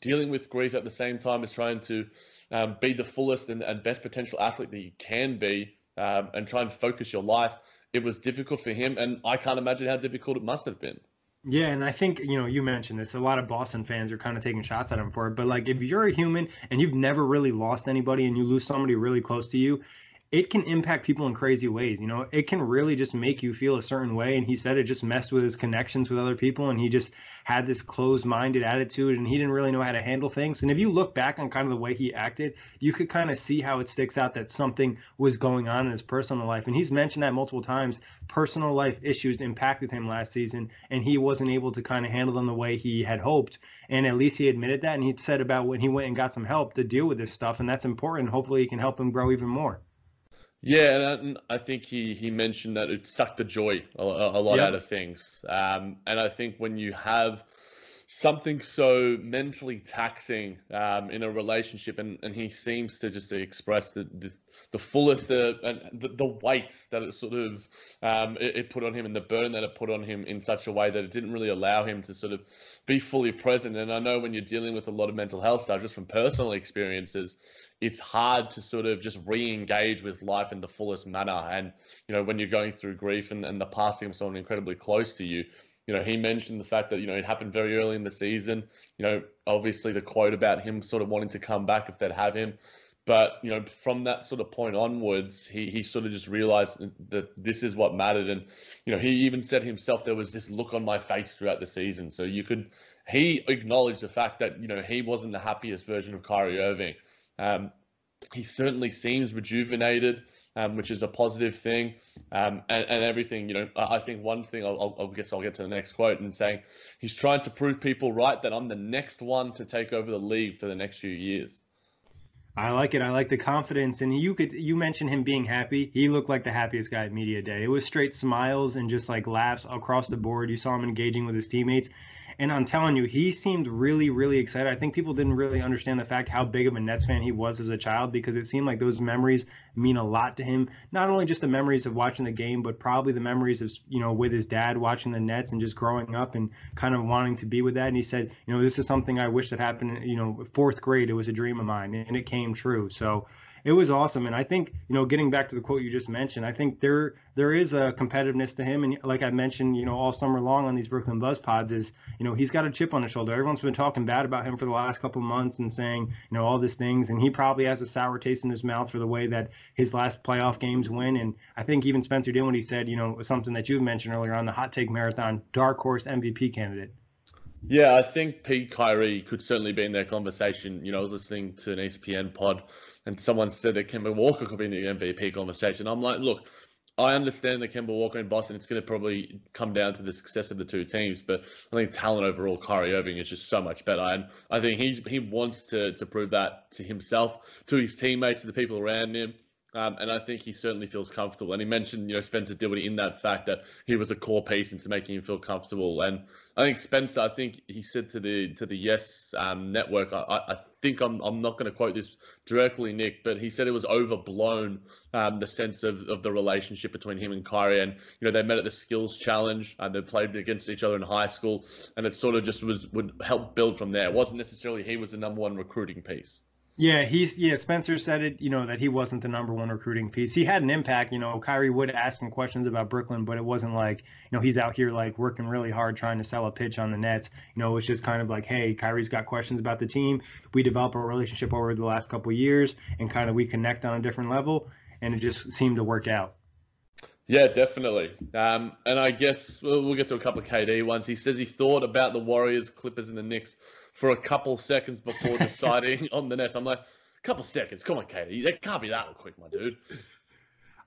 dealing 0.01 0.31
with 0.31 0.49
grief 0.49 0.75
at 0.75 0.85
the 0.85 0.91
same 0.91 1.19
time 1.19 1.43
as 1.43 1.53
trying 1.53 1.81
to 1.81 2.07
um, 2.53 2.77
be 2.81 2.93
the 2.93 3.05
fullest 3.05 3.49
and, 3.49 3.63
and, 3.63 3.83
best 3.83 4.03
potential 4.03 4.41
athlete 4.41 4.71
that 4.71 4.79
you 4.79 4.93
can 4.99 5.39
be 5.39 5.75
um, 5.97 6.29
and 6.35 6.47
try 6.47 6.61
and 6.63 6.71
focus 6.71 7.13
your 7.13 7.25
life. 7.25 7.53
It 7.93 8.05
was 8.05 8.19
difficult 8.19 8.61
for 8.61 8.71
him, 8.71 8.99
and 8.99 9.21
I 9.25 9.37
can't 9.37 9.59
imagine 9.59 9.89
how 9.89 9.97
difficult 9.97 10.37
it 10.37 10.45
must 10.45 10.67
have 10.67 10.81
been. 10.81 11.01
Yeah, 11.45 11.69
and 11.69 11.83
I 11.85 11.91
think, 11.91 12.21
you 12.21 12.39
know, 12.39 12.47
you 12.47 12.63
mentioned 12.63 13.01
this. 13.01 13.15
A 13.15 13.19
lot 13.19 13.41
of 13.41 13.49
Boston 13.49 13.85
fans 13.85 14.13
are 14.13 14.19
kind 14.19 14.37
of 14.37 14.45
taking 14.45 14.63
shots 14.63 14.93
at 14.93 15.01
him 15.01 15.11
for 15.11 15.27
it. 15.27 15.35
But, 15.35 15.47
like, 15.47 15.69
if 15.69 15.83
you're 15.83 16.07
a 16.07 16.13
human 16.13 16.49
and 16.71 16.81
you've 16.81 16.95
never 16.95 17.27
really 17.27 17.51
lost 17.51 17.89
anybody 17.89 18.27
and 18.27 18.37
you 18.37 18.45
lose 18.45 18.65
somebody 18.65 18.95
really 18.95 19.21
close 19.21 19.49
to 19.49 19.59
you, 19.59 19.83
it 20.33 20.49
can 20.49 20.63
impact 20.63 21.05
people 21.05 21.27
in 21.27 21.35
crazy 21.35 21.69
ways. 21.69 22.01
You 22.01 22.07
know, 22.07 22.27
it 22.33 22.47
can 22.47 22.63
really 22.63 22.97
just 22.97 23.13
make 23.13 23.43
you 23.43 23.53
feel 23.53 23.77
a 23.77 23.83
certain 23.83 24.15
way. 24.15 24.39
And 24.39 24.47
he 24.47 24.57
said 24.57 24.79
it 24.79 24.85
just 24.85 25.05
messed 25.05 25.31
with 25.31 25.45
his 25.45 25.57
connections 25.57 26.09
with 26.09 26.19
other 26.19 26.37
people. 26.37 26.71
And 26.71 26.81
he 26.81 26.89
just 26.89 27.13
had 27.45 27.67
this 27.67 27.83
closed 27.83 28.25
minded 28.25 28.63
attitude 28.63 29.19
and 29.19 29.29
he 29.29 29.37
didn't 29.37 29.53
really 29.53 29.73
know 29.73 29.83
how 29.83 29.93
to 29.93 30.01
handle 30.01 30.31
things. 30.31 30.63
And 30.63 30.71
if 30.71 30.79
you 30.79 30.91
look 30.91 31.15
back 31.15 31.39
on 31.39 31.51
kind 31.51 31.67
of 31.67 31.71
the 31.71 31.77
way 31.77 31.93
he 31.93 32.15
acted, 32.15 32.55
you 32.81 32.95
could 32.95 33.11
kind 33.11 33.31
of 33.31 33.39
see 33.39 33.61
how 33.61 33.81
it 33.81 33.91
sticks 33.91 34.17
out 34.17 34.33
that 34.33 34.51
something 34.51 34.97
was 35.19 35.37
going 35.37 35.69
on 35.69 35.85
in 35.85 35.93
his 35.93 36.01
personal 36.01 36.47
life. 36.47 36.67
And 36.67 36.75
he's 36.75 36.91
mentioned 36.91 37.25
that 37.25 37.35
multiple 37.35 37.61
times. 37.61 38.01
Personal 38.27 38.73
life 38.73 38.99
issues 39.03 39.43
impacted 39.43 39.91
him 39.91 40.09
last 40.09 40.33
season 40.33 40.71
and 40.89 41.05
he 41.05 41.19
wasn't 41.19 41.51
able 41.51 41.73
to 41.73 41.83
kind 41.83 42.07
of 42.07 42.13
handle 42.13 42.35
them 42.35 42.47
the 42.47 42.55
way 42.55 42.79
he 42.79 43.03
had 43.03 43.21
hoped. 43.21 43.59
And 43.91 44.07
at 44.07 44.17
least 44.17 44.39
he 44.39 44.49
admitted 44.49 44.81
that. 44.81 44.95
And 44.95 45.05
he 45.05 45.15
said 45.15 45.43
about 45.43 45.67
when 45.67 45.81
he 45.81 45.91
went 45.91 46.07
and 46.07 46.17
got 46.17 46.33
some 46.33 46.47
help 46.47 46.73
to 46.75 46.85
deal 46.85 47.05
with 47.05 47.19
this 47.19 47.35
stuff. 47.35 47.61
And 47.61 47.69
that's 47.69 47.85
important. 47.85 48.31
Hopefully, 48.31 48.63
he 48.63 48.67
can 48.67 48.79
help 48.79 48.99
him 48.99 49.11
grow 49.11 49.31
even 49.31 49.49
more. 49.49 49.83
Yeah, 50.63 51.15
and 51.15 51.39
I, 51.51 51.59
think 51.59 51.85
he, 51.85 52.15
he 52.15 52.31
mentioned 52.31 52.77
that 52.77 52.89
it 52.89 53.09
sucked 53.09 53.39
the 53.39 53.45
joy 53.45 53.83
a, 53.99 54.03
a 54.03 54.41
lot 54.41 54.57
yep. 54.57 54.69
out 54.69 54.75
of 54.75 54.87
things. 54.87 55.45
Um, 55.49 55.97
and 56.07 56.21
I 56.21 56.29
think 56.29 56.55
when 56.59 56.79
you 56.79 56.93
have 56.93 57.43
something 58.19 58.61
so 58.61 59.17
mentally 59.21 59.79
taxing 59.79 60.59
um, 60.73 61.11
in 61.11 61.23
a 61.23 61.31
relationship, 61.31 61.99
and, 61.99 62.19
and 62.23 62.35
he 62.35 62.51
seems 62.51 62.99
to 62.99 63.11
just 63.11 63.33
express 63.33 63.93
the 63.93 64.05
the, 64.05 64.35
the 64.71 64.79
fullest 64.79 65.31
uh, 65.31 65.55
and 65.63 66.01
the, 66.01 66.09
the 66.09 66.27
weight 66.27 66.87
that 66.91 67.03
it 67.03 67.15
sort 67.15 67.33
of 67.33 67.69
um, 68.03 68.37
it, 68.41 68.57
it, 68.57 68.71
put 68.71 68.85
on 68.85 68.95
him 68.95 69.07
and 69.07 69.17
the 69.17 69.21
burden 69.21 69.53
that 69.53 69.65
it 69.65 69.75
put 69.75 69.91
on 69.91 70.03
him 70.03 70.25
in 70.25 70.43
such 70.43 70.67
a 70.67 70.73
way 70.73 70.91
that 70.91 71.05
it 71.05 71.11
didn't 71.11 71.33
really 71.33 71.49
allow 71.49 71.85
him 71.85 72.03
to 72.03 72.15
sort 72.15 72.33
of 72.33 72.41
be 72.87 72.99
fully 72.99 73.33
present. 73.33 73.77
And 73.77 73.93
I 73.93 73.99
know 73.99 74.19
when 74.19 74.35
you're 74.35 74.45
dealing 74.45 74.75
with 74.75 74.89
a 74.89 74.93
lot 74.93 75.09
of 75.09 75.15
mental 75.15 75.41
health 75.41 75.63
stuff, 75.63 75.81
just 75.81 75.95
from 75.95 76.07
personal 76.07 76.53
experiences, 76.53 77.37
it's 77.81 77.99
hard 77.99 78.51
to 78.51 78.63
sort 78.63 78.87
of 78.87 79.01
just 79.01 79.19
re-engage 79.25 80.03
with 80.03 80.23
life 80.23 80.53
in 80.53 80.61
the 80.61 80.69
fullest 80.69 81.07
manner. 81.07 81.49
And 81.51 81.73
you 82.09 82.15
know 82.15 82.23
when 82.23 82.39
you're 82.39 82.49
going 82.49 82.73
through 82.73 82.97
grief 82.97 83.31
and, 83.31 83.45
and 83.45 83.61
the 83.61 83.67
passing 83.67 84.11
of 84.11 84.17
someone 84.17 84.37
incredibly 84.37 84.75
close 84.75 85.15
to 85.15 85.25
you 85.25 85.45
you 85.87 85.95
know, 85.95 86.03
he 86.03 86.17
mentioned 86.17 86.61
the 86.61 86.65
fact 86.65 86.91
that, 86.91 87.01
you 87.01 87.07
know, 87.07 87.15
it 87.15 87.25
happened 87.25 87.53
very 87.53 87.77
early 87.77 87.97
in 87.97 88.05
the 88.05 88.11
season. 88.11 88.65
You 88.99 89.05
know, 89.05 89.23
obviously 89.47 89.93
the 89.93 90.03
quote 90.03 90.35
about 90.35 90.63
him 90.63 90.83
sort 90.83 91.03
of 91.03 91.09
wanting 91.09 91.31
to 91.31 91.39
come 91.39 91.67
back 91.67 91.89
if 91.89 91.99
they'd 91.99 92.13
have 92.13 92.35
him. 92.35 92.59
But, 93.05 93.39
you 93.43 93.51
know, 93.51 93.65
from 93.65 94.05
that 94.05 94.25
sort 94.25 94.41
of 94.41 94.53
point 94.53 94.77
onwards, 94.77 95.45
he, 95.45 95.71
he 95.71 95.83
sort 95.83 96.07
of 96.07 96.13
just 96.13 96.29
realized 96.29 96.79
that 97.11 97.31
this 97.37 97.65
is 97.65 97.75
what 97.75 97.97
mattered. 97.97 98.31
And, 98.31 98.45
you 98.87 98.93
know, 98.93 99.01
he 99.01 99.09
even 99.27 99.43
said 99.43 99.65
himself 99.65 100.05
there 100.05 100.15
was 100.15 100.33
this 100.33 100.49
look 100.49 100.73
on 100.73 100.85
my 100.85 100.99
face 100.99 101.35
throughout 101.35 101.59
the 101.59 101.67
season. 101.67 102.13
So 102.13 102.23
you 102.23 102.45
could, 102.45 102.71
he 103.09 103.43
acknowledged 103.49 104.03
the 104.03 104.09
fact 104.09 104.39
that, 104.39 104.61
you 104.61 104.69
know, 104.69 104.83
he 104.83 105.03
wasn't 105.03 105.33
the 105.33 105.41
happiest 105.41 105.85
version 105.85 106.15
of 106.15 106.23
Kyrie 106.23 106.61
Irving. 106.61 106.95
Um, 107.41 107.73
he 108.33 108.43
certainly 108.43 108.91
seems 108.91 109.33
rejuvenated 109.35 110.23
um, 110.55 110.77
which 110.77 110.91
is 110.91 111.03
a 111.03 111.09
positive 111.09 111.57
thing, 111.57 111.95
um, 112.31 112.63
and, 112.69 112.87
and, 112.89 113.05
everything. 113.05 113.49
You 113.49 113.55
know, 113.55 113.69
I 113.75 113.99
think 113.99 114.23
one 114.23 114.45
thing 114.45 114.65
I'll, 114.65 114.95
I'll, 114.99 115.09
guess 115.09 115.33
I'll 115.33 115.41
get 115.41 115.55
to 115.55 115.63
the 115.63 115.69
next 115.69 115.95
quote 115.95 116.21
and 116.21 116.35
saying 116.35 116.61
he's 116.99 117.15
trying 117.15 117.41
to 117.43 117.51
prove 117.51 117.81
people 117.81 118.13
right 118.13 118.41
that 118.43 118.53
I'm 118.53 118.69
the 118.69 118.77
next 118.77 119.23
one 119.23 119.53
to 119.55 119.65
take 119.65 119.93
over 119.93 120.11
the 120.11 120.19
league 120.19 120.59
for 120.59 120.67
the 120.67 120.75
next 120.75 120.99
few 120.99 121.11
years. 121.11 121.63
I 122.55 122.73
like 122.73 122.93
it. 122.93 123.01
I 123.01 123.11
like 123.11 123.31
the 123.31 123.39
confidence, 123.39 124.03
and 124.03 124.15
you 124.15 124.35
could 124.35 124.53
you 124.53 124.77
mentioned 124.77 125.09
him 125.09 125.23
being 125.23 125.47
happy. 125.47 125.91
He 125.95 126.11
looked 126.11 126.29
like 126.29 126.45
the 126.45 126.53
happiest 126.53 126.91
guy 126.91 127.07
at 127.07 127.13
media 127.13 127.41
day. 127.41 127.63
It 127.63 127.69
was 127.69 127.87
straight 127.87 128.15
smiles 128.15 128.77
and 128.77 128.91
just 128.91 129.09
like 129.09 129.27
laughs 129.27 129.67
across 129.69 130.09
the 130.09 130.19
board. 130.19 130.51
You 130.51 130.59
saw 130.59 130.75
him 130.75 130.85
engaging 130.85 131.25
with 131.25 131.35
his 131.35 131.49
teammates, 131.49 131.89
and 132.43 132.51
I'm 132.51 132.65
telling 132.65 132.97
you, 132.97 133.05
he 133.05 133.31
seemed 133.31 133.69
really, 133.69 134.11
really 134.11 134.39
excited. 134.39 134.69
I 134.69 134.75
think 134.75 134.95
people 134.95 135.15
didn't 135.15 135.35
really 135.35 135.63
understand 135.63 136.01
the 136.01 136.05
fact 136.05 136.29
how 136.29 136.45
big 136.45 136.67
of 136.67 136.75
a 136.75 136.81
Nets 136.81 137.05
fan 137.05 137.23
he 137.23 137.31
was 137.31 137.61
as 137.61 137.69
a 137.69 137.77
child 137.77 138.11
because 138.11 138.35
it 138.35 138.49
seemed 138.49 138.67
like 138.67 138.81
those 138.81 139.01
memories 139.01 139.47
mean 139.77 139.97
a 139.97 140.03
lot 140.03 140.39
to 140.39 140.43
him. 140.43 140.69
Not 140.91 141.09
only 141.09 141.25
just 141.25 141.41
the 141.41 141.47
memories 141.47 141.87
of 141.87 141.95
watching 141.95 142.25
the 142.25 142.33
game, 142.33 142.65
but 142.65 142.81
probably 142.81 143.13
the 143.13 143.21
memories 143.21 143.63
of, 143.63 143.71
you 143.89 144.01
know, 144.01 144.13
with 144.13 144.33
his 144.33 144.49
dad 144.49 144.77
watching 144.77 145.13
the 145.13 145.21
Nets 145.21 145.53
and 145.53 145.61
just 145.61 145.77
growing 145.77 146.17
up 146.17 146.35
and 146.35 146.51
kind 146.75 146.97
of 146.97 147.05
wanting 147.05 147.37
to 147.37 147.47
be 147.47 147.63
with 147.63 147.75
that. 147.75 147.87
And 147.87 147.97
he 147.97 148.03
said, 148.03 148.33
you 148.45 148.55
know, 148.55 148.61
this 148.61 148.77
is 148.77 148.89
something 148.89 149.21
I 149.21 149.29
wish 149.29 149.51
that 149.51 149.61
happened, 149.61 150.03
you 150.03 150.17
know, 150.17 150.43
fourth 150.53 150.83
grade. 150.83 151.11
It 151.11 151.15
was 151.15 151.29
a 151.29 151.33
dream 151.33 151.61
of 151.61 151.67
mine 151.67 151.95
and 151.95 152.17
it 152.17 152.27
came 152.27 152.55
true. 152.55 152.91
So, 152.91 153.29
it 153.65 153.73
was 153.73 153.91
awesome. 153.91 154.27
And 154.27 154.35
I 154.35 154.43
think, 154.43 154.73
you 154.89 154.95
know, 154.95 155.05
getting 155.05 155.31
back 155.31 155.49
to 155.51 155.55
the 155.55 155.61
quote 155.61 155.83
you 155.83 155.91
just 155.91 156.09
mentioned, 156.09 156.45
I 156.45 156.53
think 156.53 156.81
there 156.81 157.15
there 157.35 157.55
is 157.55 157.73
a 157.73 157.93
competitiveness 157.93 158.57
to 158.57 158.65
him. 158.65 158.85
And 158.85 158.99
like 159.05 159.23
I 159.23 159.31
mentioned, 159.31 159.77
you 159.77 159.85
know, 159.85 159.97
all 159.97 160.13
summer 160.13 160.41
long 160.41 160.67
on 160.67 160.75
these 160.75 160.89
Brooklyn 160.89 161.19
Buzz 161.19 161.39
pods 161.39 161.71
is, 161.73 161.93
you 162.19 162.25
know, 162.25 162.35
he's 162.35 162.51
got 162.51 162.67
a 162.67 162.71
chip 162.71 162.93
on 162.93 163.03
his 163.03 163.13
shoulder. 163.13 163.33
Everyone's 163.33 163.61
been 163.61 163.73
talking 163.73 164.05
bad 164.05 164.25
about 164.25 164.45
him 164.45 164.57
for 164.59 164.65
the 164.65 164.73
last 164.73 165.01
couple 165.01 165.23
months 165.23 165.59
and 165.59 165.73
saying, 165.73 166.07
you 166.07 166.37
know, 166.37 166.45
all 166.45 166.59
these 166.59 166.75
things. 166.75 167.11
And 167.11 167.21
he 167.21 167.31
probably 167.31 167.65
has 167.65 167.81
a 167.81 167.87
sour 167.87 168.19
taste 168.19 168.45
in 168.45 168.51
his 168.51 168.65
mouth 168.65 168.91
for 168.91 168.99
the 168.99 169.07
way 169.07 169.29
that 169.29 169.51
his 169.75 169.95
last 169.95 170.23
playoff 170.23 170.59
games 170.59 170.91
win. 170.91 171.17
And 171.17 171.35
I 171.57 171.63
think 171.63 171.87
even 171.87 172.03
Spencer 172.03 172.33
he 172.33 172.63
said, 172.63 172.89
you 172.89 172.97
know, 172.97 173.23
something 173.23 173.55
that 173.55 173.69
you 173.69 173.81
mentioned 173.81 174.15
earlier 174.15 174.35
on 174.35 174.47
the 174.47 174.53
hot 174.53 174.73
take 174.73 174.91
marathon, 174.91 175.43
dark 175.53 175.79
horse 175.79 176.05
MVP 176.05 176.53
candidate. 176.53 176.93
Yeah, 177.69 177.95
I 177.95 178.03
think 178.03 178.43
Pete 178.43 178.71
Kyrie 178.73 179.23
could 179.23 179.41
certainly 179.41 179.73
be 179.73 179.85
in 179.85 179.93
that 179.93 180.09
conversation. 180.09 180.85
You 180.85 180.93
know, 180.93 180.99
I 180.99 181.03
was 181.03 181.13
listening 181.13 181.55
to 181.59 181.73
an 181.73 181.79
ESPN 181.79 182.35
pod 182.35 182.65
and 183.07 183.21
someone 183.21 183.51
said 183.51 183.75
that 183.75 183.89
Kemba 183.89 184.15
Walker 184.15 184.47
could 184.47 184.59
be 184.59 184.65
in 184.65 184.71
the 184.71 184.85
MVP 184.85 185.33
conversation. 185.33 185.87
I'm 185.87 186.01
like, 186.01 186.19
look, 186.19 186.49
I 186.99 187.15
understand 187.15 187.63
that 187.63 187.73
Kemba 187.73 187.89
Walker 187.89 188.19
in 188.19 188.29
Boston, 188.29 188.57
it's 188.57 188.67
going 188.67 188.81
to 188.81 188.87
probably 188.87 189.41
come 189.53 189.73
down 189.73 189.95
to 189.95 190.03
the 190.03 190.13
success 190.13 190.51
of 190.51 190.59
the 190.59 190.65
two 190.65 190.85
teams, 190.85 191.23
but 191.23 191.45
I 191.73 191.77
think 191.77 191.93
talent 191.93 192.27
overall, 192.27 192.59
Kyrie 192.59 192.95
Irving 192.95 193.17
is 193.17 193.29
just 193.29 193.49
so 193.49 193.63
much 193.63 193.85
better. 193.85 194.03
And 194.03 194.27
I 194.51 194.61
think 194.61 194.81
he's, 194.81 195.01
he 195.07 195.21
wants 195.21 195.67
to, 195.67 195.93
to 195.95 196.07
prove 196.07 196.31
that 196.31 196.71
to 196.73 196.83
himself, 196.83 197.39
to 197.69 197.77
his 197.77 197.95
teammates, 197.95 198.43
to 198.43 198.49
the 198.49 198.53
people 198.53 198.79
around 198.79 199.15
him. 199.15 199.35
Um, 199.75 199.97
and 199.99 200.13
I 200.13 200.19
think 200.19 200.43
he 200.43 200.53
certainly 200.53 200.87
feels 200.87 201.11
comfortable. 201.11 201.55
And 201.55 201.63
he 201.63 201.67
mentioned, 201.67 202.11
you 202.11 202.17
know, 202.17 202.21
Spencer 202.21 202.55
Dinwiddie 202.55 202.87
in 202.87 202.97
that 202.97 203.23
fact 203.23 203.47
that 203.47 203.61
he 203.87 203.97
was 203.97 204.11
a 204.11 204.15
core 204.15 204.45
piece 204.45 204.73
into 204.73 204.91
making 204.91 205.15
him 205.15 205.23
feel 205.23 205.39
comfortable. 205.39 206.03
And 206.03 206.25
I 206.55 206.65
think 206.65 206.79
Spencer, 206.79 207.21
I 207.21 207.29
think 207.29 207.63
he 207.67 207.83
said 207.83 208.11
to 208.11 208.21
the 208.21 208.55
to 208.55 208.67
the 208.67 208.77
Yes 208.77 209.35
um, 209.39 209.73
network, 209.73 210.13
I, 210.13 210.41
I 210.49 210.57
think 210.83 211.01
I'm 211.01 211.21
I'm 211.23 211.41
not 211.41 211.53
going 211.53 211.71
to 211.71 211.77
quote 211.77 211.95
this 211.95 212.15
directly, 212.45 212.93
Nick, 212.93 213.25
but 213.25 213.39
he 213.39 213.49
said 213.49 213.69
it 213.69 213.73
was 213.73 213.87
overblown 213.87 214.81
um, 215.15 215.41
the 215.41 215.47
sense 215.47 215.83
of, 215.83 216.09
of 216.09 216.23
the 216.23 216.31
relationship 216.31 216.93
between 216.93 217.17
him 217.17 217.33
and 217.33 217.43
Kyrie. 217.43 217.81
And 217.81 217.93
you 218.21 218.27
know, 218.27 218.33
they 218.33 218.43
met 218.43 218.59
at 218.59 218.65
the 218.65 218.71
skills 218.71 219.17
challenge 219.17 219.77
and 219.79 219.95
they 219.95 220.03
played 220.03 220.37
against 220.37 220.69
each 220.69 220.85
other 220.85 220.97
in 220.97 221.03
high 221.03 221.29
school, 221.29 221.65
and 221.97 222.05
it 222.05 222.13
sort 222.13 222.35
of 222.35 222.45
just 222.45 222.63
was 222.63 222.87
would 222.89 223.13
help 223.25 223.55
build 223.55 223.79
from 223.79 223.93
there. 223.93 224.05
It 224.05 224.13
wasn't 224.13 224.39
necessarily 224.39 224.83
he 224.83 224.99
was 224.99 225.13
the 225.13 225.17
number 225.17 225.41
one 225.41 225.57
recruiting 225.57 226.03
piece. 226.03 226.43
Yeah, 226.77 227.05
he's 227.05 227.37
yeah. 227.37 227.57
Spencer 227.57 227.99
said 227.99 228.23
it. 228.23 228.41
You 228.41 228.49
know 228.49 228.65
that 228.65 228.79
he 228.79 228.89
wasn't 228.89 229.21
the 229.21 229.29
number 229.29 229.53
one 229.53 229.69
recruiting 229.69 230.11
piece. 230.11 230.33
He 230.33 230.45
had 230.45 230.63
an 230.63 230.71
impact. 230.71 231.13
You 231.13 231.19
know, 231.19 231.39
Kyrie 231.39 231.69
would 231.69 231.91
ask 231.91 232.23
him 232.23 232.31
questions 232.31 232.67
about 232.67 232.89
Brooklyn, 232.89 233.27
but 233.27 233.37
it 233.37 233.45
wasn't 233.45 233.75
like 233.75 234.01
you 234.01 234.39
know 234.39 234.41
he's 234.41 234.57
out 234.57 234.75
here 234.75 234.89
like 234.89 235.19
working 235.19 235.47
really 235.47 235.71
hard 235.71 235.97
trying 235.97 236.17
to 236.19 236.25
sell 236.25 236.47
a 236.47 236.51
pitch 236.51 236.79
on 236.79 236.91
the 236.91 236.97
Nets. 236.97 237.29
You 237.55 237.63
know, 237.63 237.73
it 237.73 237.75
was 237.75 237.87
just 237.87 238.03
kind 238.03 238.23
of 238.23 238.31
like, 238.31 238.47
hey, 238.47 238.73
Kyrie's 238.75 239.11
got 239.11 239.27
questions 239.27 239.61
about 239.61 239.81
the 239.81 239.87
team. 239.87 240.23
We 240.55 240.63
develop 240.63 240.95
a 240.95 240.99
relationship 240.99 241.53
over 241.53 241.75
the 241.75 241.85
last 241.85 242.09
couple 242.09 242.33
years, 242.33 242.75
and 242.99 243.11
kind 243.11 243.29
of 243.29 243.35
we 243.35 243.45
connect 243.47 243.85
on 243.85 243.99
a 243.99 244.03
different 244.03 244.31
level, 244.31 244.71
and 245.03 245.15
it 245.15 245.19
just 245.19 245.53
seemed 245.53 245.77
to 245.77 245.85
work 245.85 246.09
out. 246.09 246.37
Yeah, 247.27 247.49
definitely. 247.49 248.13
Um, 248.35 248.73
and 248.85 248.99
I 248.99 249.11
guess 249.11 249.63
we'll, 249.63 249.83
we'll 249.83 249.95
get 249.95 250.09
to 250.09 250.15
a 250.15 250.19
couple 250.19 250.41
of 250.41 250.49
KD 250.49 250.83
ones. 250.85 251.07
He 251.07 251.17
says 251.17 251.39
he 251.39 251.45
thought 251.45 251.85
about 251.85 252.13
the 252.13 252.19
Warriors, 252.19 252.71
Clippers, 252.71 253.09
and 253.09 253.17
the 253.17 253.23
Knicks 253.23 253.57
for 253.93 254.11
a 254.11 254.17
couple 254.17 254.57
seconds 254.57 255.01
before 255.01 255.39
deciding 255.39 256.09
on 256.13 256.29
the 256.29 256.37
Nets. 256.37 256.57
I'm 256.57 256.65
like, 256.65 256.81
a 256.81 257.23
couple 257.23 257.45
seconds. 257.45 257.85
Come 257.85 257.99
on, 257.99 258.07
KD. 258.07 258.43
That 258.45 258.63
can't 258.63 258.83
be 258.83 258.89
that 258.89 259.15
quick, 259.15 259.39
my 259.39 259.49
dude. 259.49 259.77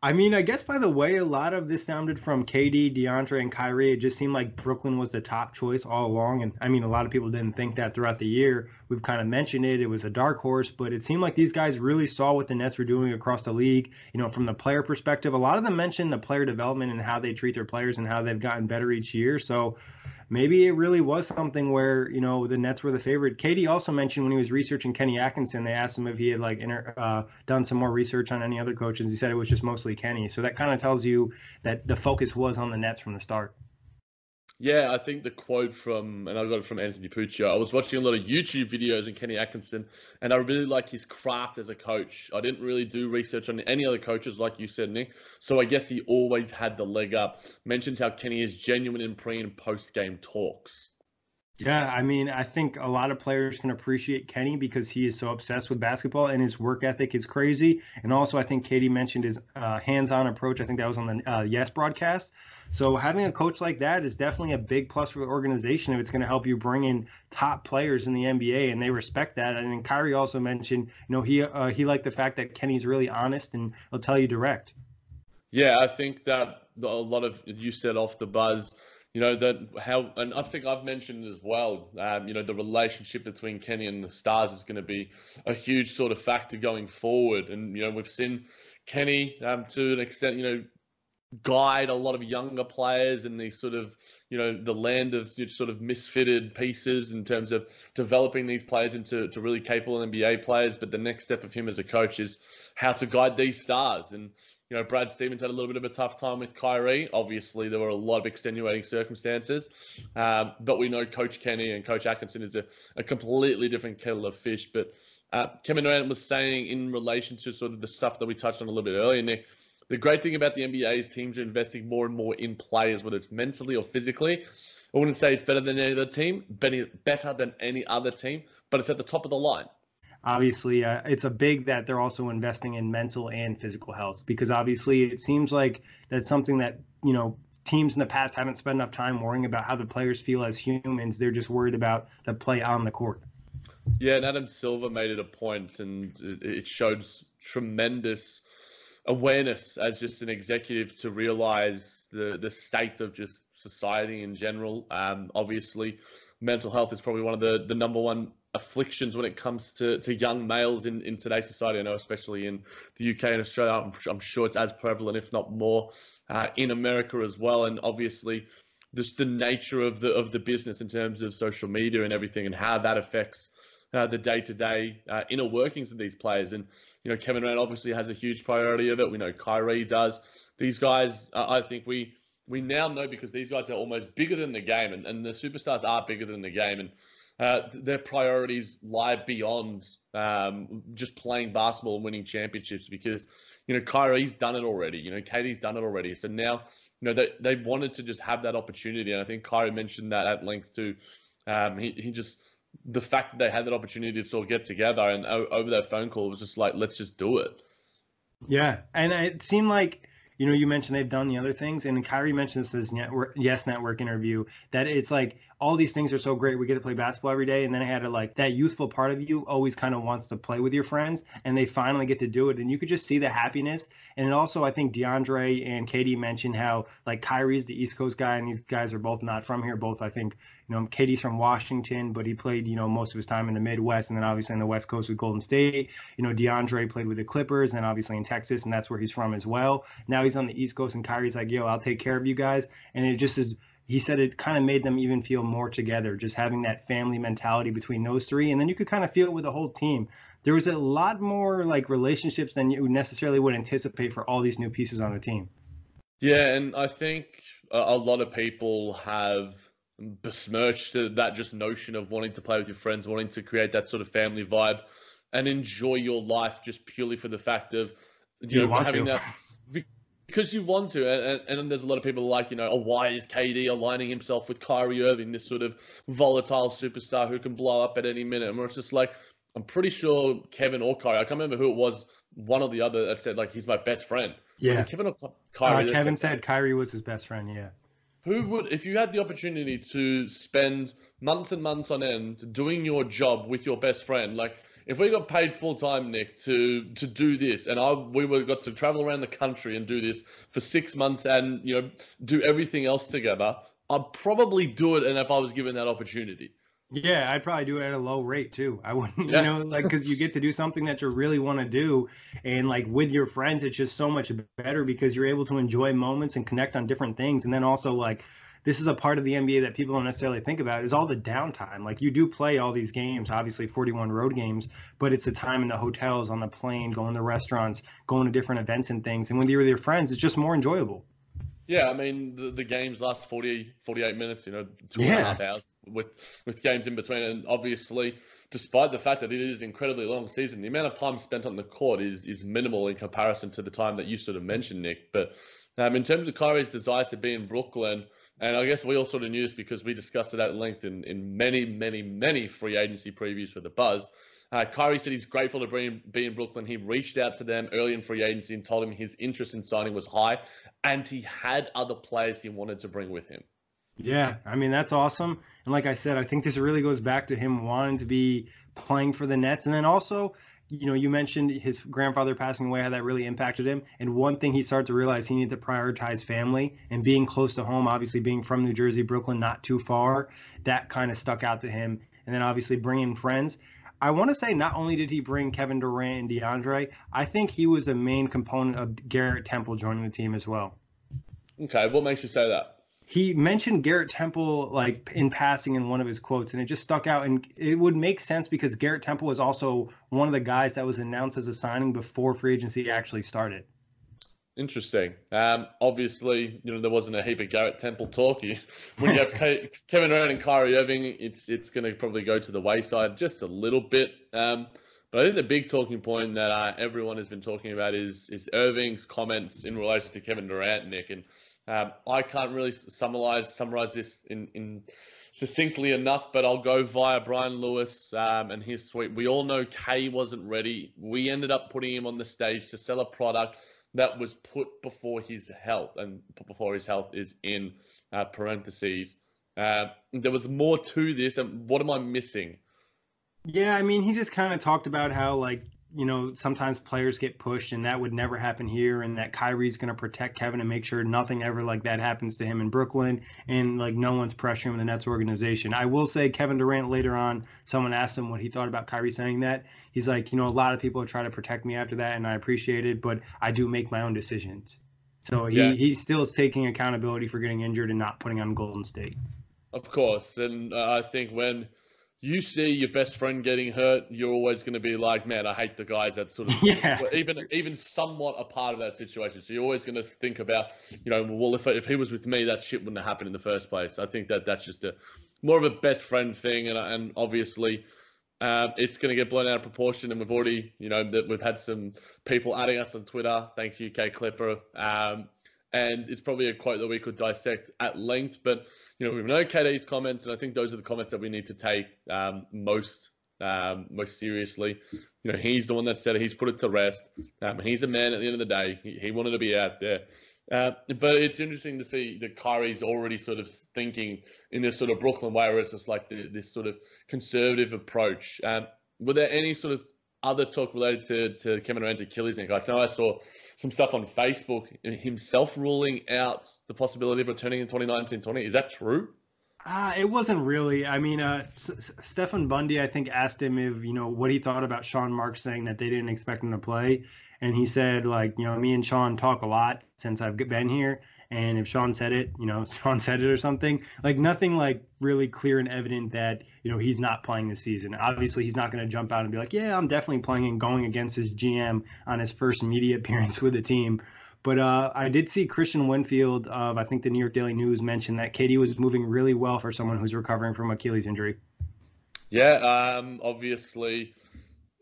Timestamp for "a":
1.16-1.26, 6.84-6.88, 10.04-10.10, 15.34-15.38, 38.00-38.02, 41.68-41.76, 52.78-52.88, 63.24-63.32, 64.54-64.58, 76.84-76.88, 85.46-85.54, 91.90-91.94, 101.80-101.86, 105.52-105.54, 105.84-105.90, 107.90-107.96, 112.56-112.66, 112.96-113.04, 118.68-118.72, 131.24-131.30, 145.20-145.24, 178.10-178.14, 250.68-250.78, 257.72-257.98, 271.84-271.88, 307.94-307.98, 318.88-318.94, 335.20-335.24, 387.88-387.94, 401.48-401.54, 407.18-407.22, 413.42-413.48, 433.00-433.06, 460.48-460.50, 478.40-478.44, 484.84-484.96, 485.66-485.70, 496.48-496.54, 507.84-507.88, 539.42-539.48